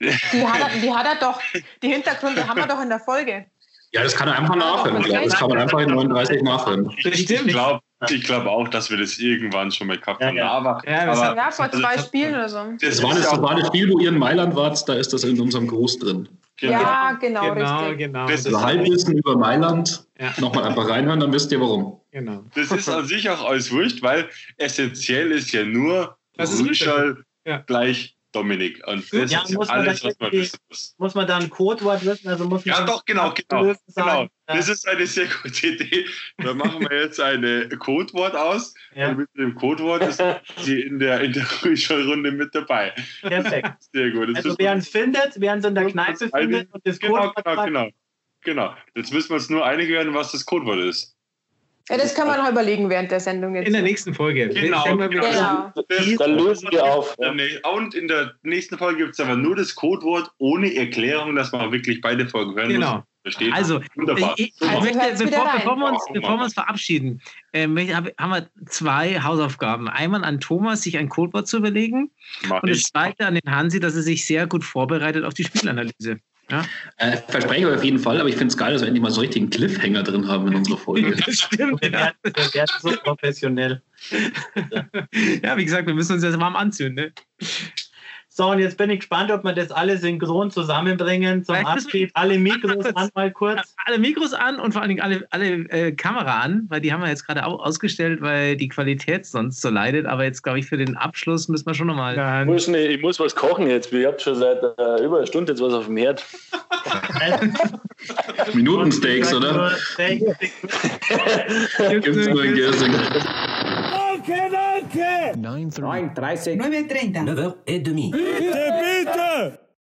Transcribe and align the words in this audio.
die, 0.00 0.46
hat 0.46 0.60
er, 0.60 0.80
die 0.82 0.92
hat 0.92 1.06
er 1.06 1.16
doch, 1.16 1.40
die 1.82 1.88
Hintergründe 1.88 2.46
haben 2.46 2.58
wir 2.58 2.66
doch 2.66 2.80
in 2.80 2.88
der 2.88 3.00
Folge. 3.00 3.46
Ja, 3.92 4.02
das 4.02 4.14
kann 4.14 4.28
er 4.28 4.38
einfach 4.38 4.56
nachhören. 4.56 5.02
Das 5.02 5.34
kann 5.34 5.48
man 5.48 5.58
einfach 5.58 5.78
in 5.80 5.88
39 5.88 6.42
nachhören. 6.42 6.94
Ich 6.98 7.26
glaube 7.26 7.80
ich 8.10 8.24
glaub 8.24 8.46
auch, 8.46 8.68
dass 8.68 8.90
wir 8.90 8.98
das 8.98 9.18
irgendwann 9.18 9.70
schon 9.70 9.86
mal 9.86 9.98
gehabt 9.98 10.22
haben. 10.22 10.36
Ja, 10.36 10.50
Aber, 10.50 10.82
ja, 10.86 11.10
aber, 11.10 11.36
ja 11.36 11.50
vor 11.50 11.70
zwei 11.70 11.88
also, 11.88 12.06
Spielen 12.06 12.34
oder 12.34 12.48
so. 12.48 12.58
Das 12.80 13.02
war 13.02 13.14
das, 13.14 13.30
das 13.30 13.42
war 13.42 13.56
das 13.56 13.66
Spiel, 13.68 13.90
wo 13.90 13.98
ihr 13.98 14.10
in 14.10 14.18
Mailand 14.18 14.54
wart, 14.54 14.86
da 14.88 14.94
ist 14.94 15.12
das 15.12 15.24
in 15.24 15.40
unserem 15.40 15.66
Gruß 15.66 15.98
drin. 16.00 16.28
Genau. 16.58 16.72
Ja, 16.72 17.12
genau, 17.20 17.54
genau, 17.54 17.80
richtig. 17.80 17.98
genau. 17.98 18.26
Das 18.26 18.46
also 18.46 18.60
Halbwissen 18.60 19.18
über 19.18 19.36
Mailand, 19.36 20.06
ja. 20.18 20.32
nochmal 20.38 20.64
einfach 20.64 20.88
reinhören, 20.88 21.20
dann 21.20 21.32
wisst 21.32 21.52
ihr 21.52 21.60
warum. 21.60 22.00
Genau. 22.12 22.44
Das 22.54 22.70
ist 22.70 22.88
an 22.88 23.06
sich 23.06 23.28
auch 23.28 23.44
alles 23.44 23.70
wurscht, 23.70 24.02
weil 24.02 24.28
essentiell 24.56 25.32
ist 25.32 25.52
ja 25.52 25.64
nur 25.64 26.16
Rüschel 26.38 27.24
ja. 27.46 27.58
gleich 27.58 28.15
Dominik. 28.36 28.86
Und 28.86 29.10
das 29.12 29.30
ja, 29.30 29.42
ist 29.42 29.70
alles, 29.70 30.04
was 30.04 30.18
man 30.20 30.32
wissen 30.32 30.58
muss. 30.68 30.94
Muss 30.98 31.14
man 31.14 31.26
da 31.26 31.38
ein 31.38 31.48
Codewort 31.48 32.04
wissen? 32.04 32.28
Also 32.28 32.44
muss 32.44 32.64
ja, 32.64 32.84
doch, 32.84 33.04
genau, 33.04 33.32
genau. 33.32 33.74
genau. 33.94 34.28
Das 34.46 34.68
ist 34.68 34.86
eine 34.86 35.06
sehr 35.06 35.26
gute 35.42 35.66
Idee. 35.66 36.06
Da 36.38 36.52
machen 36.52 36.80
wir 36.82 37.00
jetzt 37.00 37.18
ein 37.18 37.68
Codewort 37.78 38.34
aus. 38.34 38.74
Ja. 38.94 39.08
Und 39.08 39.18
mit 39.18 39.28
dem 39.36 39.54
Codewort 39.54 40.02
ist 40.02 40.22
sie 40.58 40.82
in 40.82 40.98
der, 40.98 41.20
in 41.22 41.32
der 41.32 41.46
Runde 42.06 42.30
mit 42.30 42.54
dabei. 42.54 42.92
Perfekt. 43.22 43.72
Sehr 43.92 44.10
gut. 44.10 44.28
Jetzt 44.28 44.44
also 44.44 44.56
wer 44.58 44.74
es 44.74 44.88
findet, 44.88 45.32
wer 45.36 45.56
es 45.56 45.64
in 45.64 45.74
der 45.74 45.86
Kneipe 45.86 46.28
findet 46.28 46.72
und 46.72 46.86
das 46.86 46.98
genau, 46.98 47.32
Codewort 47.32 47.44
genau, 47.44 47.64
genau, 47.64 47.90
genau. 48.42 48.74
Jetzt 48.94 49.12
müssen 49.12 49.30
wir 49.30 49.36
uns 49.36 49.48
nur 49.48 49.64
einig 49.64 49.88
werden, 49.88 50.12
was 50.12 50.32
das 50.32 50.44
Codewort 50.44 50.80
ist. 50.80 51.15
Ja, 51.88 51.96
das 51.96 52.14
kann 52.14 52.26
man 52.26 52.42
noch 52.42 52.50
überlegen 52.50 52.90
während 52.90 53.12
der 53.12 53.20
Sendung 53.20 53.54
jetzt. 53.54 53.68
In 53.68 53.72
der 53.72 53.82
nächsten 53.82 54.12
Folge. 54.12 54.48
Genau. 54.48 54.82
genau. 54.84 55.08
genau. 55.08 55.72
Dann 56.18 56.38
lösen 56.38 56.68
wir 56.72 56.84
auf. 56.84 57.16
Und 57.18 57.94
in 57.94 58.08
der 58.08 58.32
nächsten 58.42 58.76
Folge 58.76 59.04
gibt 59.04 59.12
es 59.12 59.20
aber 59.20 59.36
nur 59.36 59.54
das 59.54 59.74
Codewort 59.74 60.30
ohne 60.38 60.74
Erklärung, 60.74 61.36
dass 61.36 61.52
man 61.52 61.70
wirklich 61.70 62.00
beide 62.00 62.28
Folgen 62.28 62.56
hören 62.56 62.68
genau. 62.70 62.96
muss. 62.96 63.04
Versteht? 63.22 63.52
Also, 63.52 63.80
Wunderbar. 63.96 64.34
Ich, 64.36 64.52
ich 64.60 64.68
also 64.68 64.82
möchte, 64.82 65.24
bevor, 65.24 65.50
bevor, 65.52 65.76
wir 65.76 65.90
uns, 65.90 66.04
bevor 66.12 66.36
wir 66.36 66.44
uns 66.44 66.54
verabschieden, 66.54 67.20
äh, 67.50 67.66
haben 67.66 68.30
wir 68.30 68.48
zwei 68.66 69.20
Hausaufgaben. 69.20 69.88
Einmal 69.88 70.24
an 70.24 70.38
Thomas, 70.38 70.82
sich 70.82 70.96
ein 70.96 71.08
Codewort 71.08 71.48
zu 71.48 71.56
überlegen. 71.56 72.12
Mach 72.48 72.62
und 72.62 72.70
das 72.70 72.82
zweite 72.82 73.26
an 73.26 73.34
den 73.34 73.52
Hansi, 73.52 73.80
dass 73.80 73.96
er 73.96 74.02
sich 74.02 74.24
sehr 74.24 74.46
gut 74.46 74.62
vorbereitet 74.62 75.24
auf 75.24 75.34
die 75.34 75.42
Spielanalyse. 75.42 76.18
Ja? 76.50 76.64
Äh, 76.98 77.16
verspreche 77.28 77.74
auf 77.74 77.82
jeden 77.82 77.98
Fall, 77.98 78.20
aber 78.20 78.28
ich 78.28 78.36
finde 78.36 78.52
es 78.52 78.56
geil, 78.56 78.72
dass 78.72 78.82
wir 78.82 78.88
endlich 78.88 79.02
mal 79.02 79.10
so 79.10 79.20
richtigen 79.20 79.50
Cliffhanger 79.50 80.02
drin 80.02 80.28
haben 80.28 80.46
in 80.48 80.54
unserer 80.54 80.78
Folge. 80.78 81.16
das 81.26 81.40
stimmt. 81.40 81.82
Wir 81.82 81.92
werden, 81.92 82.14
wir 82.22 82.54
werden 82.54 82.76
so 82.80 82.90
professionell. 83.02 83.82
ja, 85.42 85.56
wie 85.56 85.64
gesagt, 85.64 85.86
wir 85.86 85.94
müssen 85.94 86.12
uns 86.12 86.22
jetzt 86.22 86.38
warm 86.38 86.54
anziehen. 86.54 86.94
Ne? 86.94 87.12
So, 88.36 88.50
und 88.50 88.58
jetzt 88.58 88.76
bin 88.76 88.90
ich 88.90 88.98
gespannt, 88.98 89.30
ob 89.30 89.44
wir 89.44 89.54
das 89.54 89.70
alles 89.70 90.02
synchron 90.02 90.50
zusammenbringen 90.50 91.42
zum 91.42 91.54
Vielleicht 91.54 91.68
Abschied. 91.68 92.10
Alle 92.12 92.38
Mikros 92.38 92.84
an, 92.94 93.08
mal 93.14 93.30
kurz. 93.30 93.74
Alle 93.86 93.98
Mikros 93.98 94.34
an 94.34 94.60
und 94.60 94.72
vor 94.72 94.82
allen 94.82 94.90
Dingen 94.90 95.00
alle, 95.00 95.26
alle 95.30 95.46
äh, 95.70 95.92
Kamera 95.92 96.40
an, 96.40 96.66
weil 96.68 96.82
die 96.82 96.92
haben 96.92 97.00
wir 97.00 97.08
jetzt 97.08 97.26
gerade 97.26 97.46
auch 97.46 97.58
ausgestellt, 97.60 98.20
weil 98.20 98.58
die 98.58 98.68
Qualität 98.68 99.24
sonst 99.24 99.62
so 99.62 99.70
leidet. 99.70 100.04
Aber 100.04 100.24
jetzt, 100.24 100.42
glaube 100.42 100.58
ich, 100.58 100.66
für 100.66 100.76
den 100.76 100.98
Abschluss 100.98 101.48
müssen 101.48 101.64
wir 101.64 101.72
schon 101.72 101.86
nochmal. 101.86 102.42
Ich 102.42 102.46
muss, 102.46 102.68
ich 102.68 103.00
muss 103.00 103.18
was 103.18 103.34
kochen 103.34 103.68
jetzt. 103.68 103.90
Ich 103.90 104.04
habe 104.04 104.20
schon 104.20 104.34
seit 104.34 104.62
äh, 104.62 105.02
über 105.02 105.16
einer 105.16 105.26
Stunde 105.26 105.52
jetzt 105.52 105.62
was 105.62 105.72
auf 105.72 105.86
dem 105.86 105.96
Herd. 105.96 106.22
Minutensteaks, 108.52 109.32
oder? 109.32 109.72
Gibt's 111.88 112.26
nur 112.26 112.44
in 112.44 112.54
Giersing. 112.54 112.94
Okay, 114.18 114.50
9.13. 114.82 115.36
9.30. 115.36 116.56
9.30. 116.56 117.12
9.30. 117.66 118.12
9h30. 118.12 119.65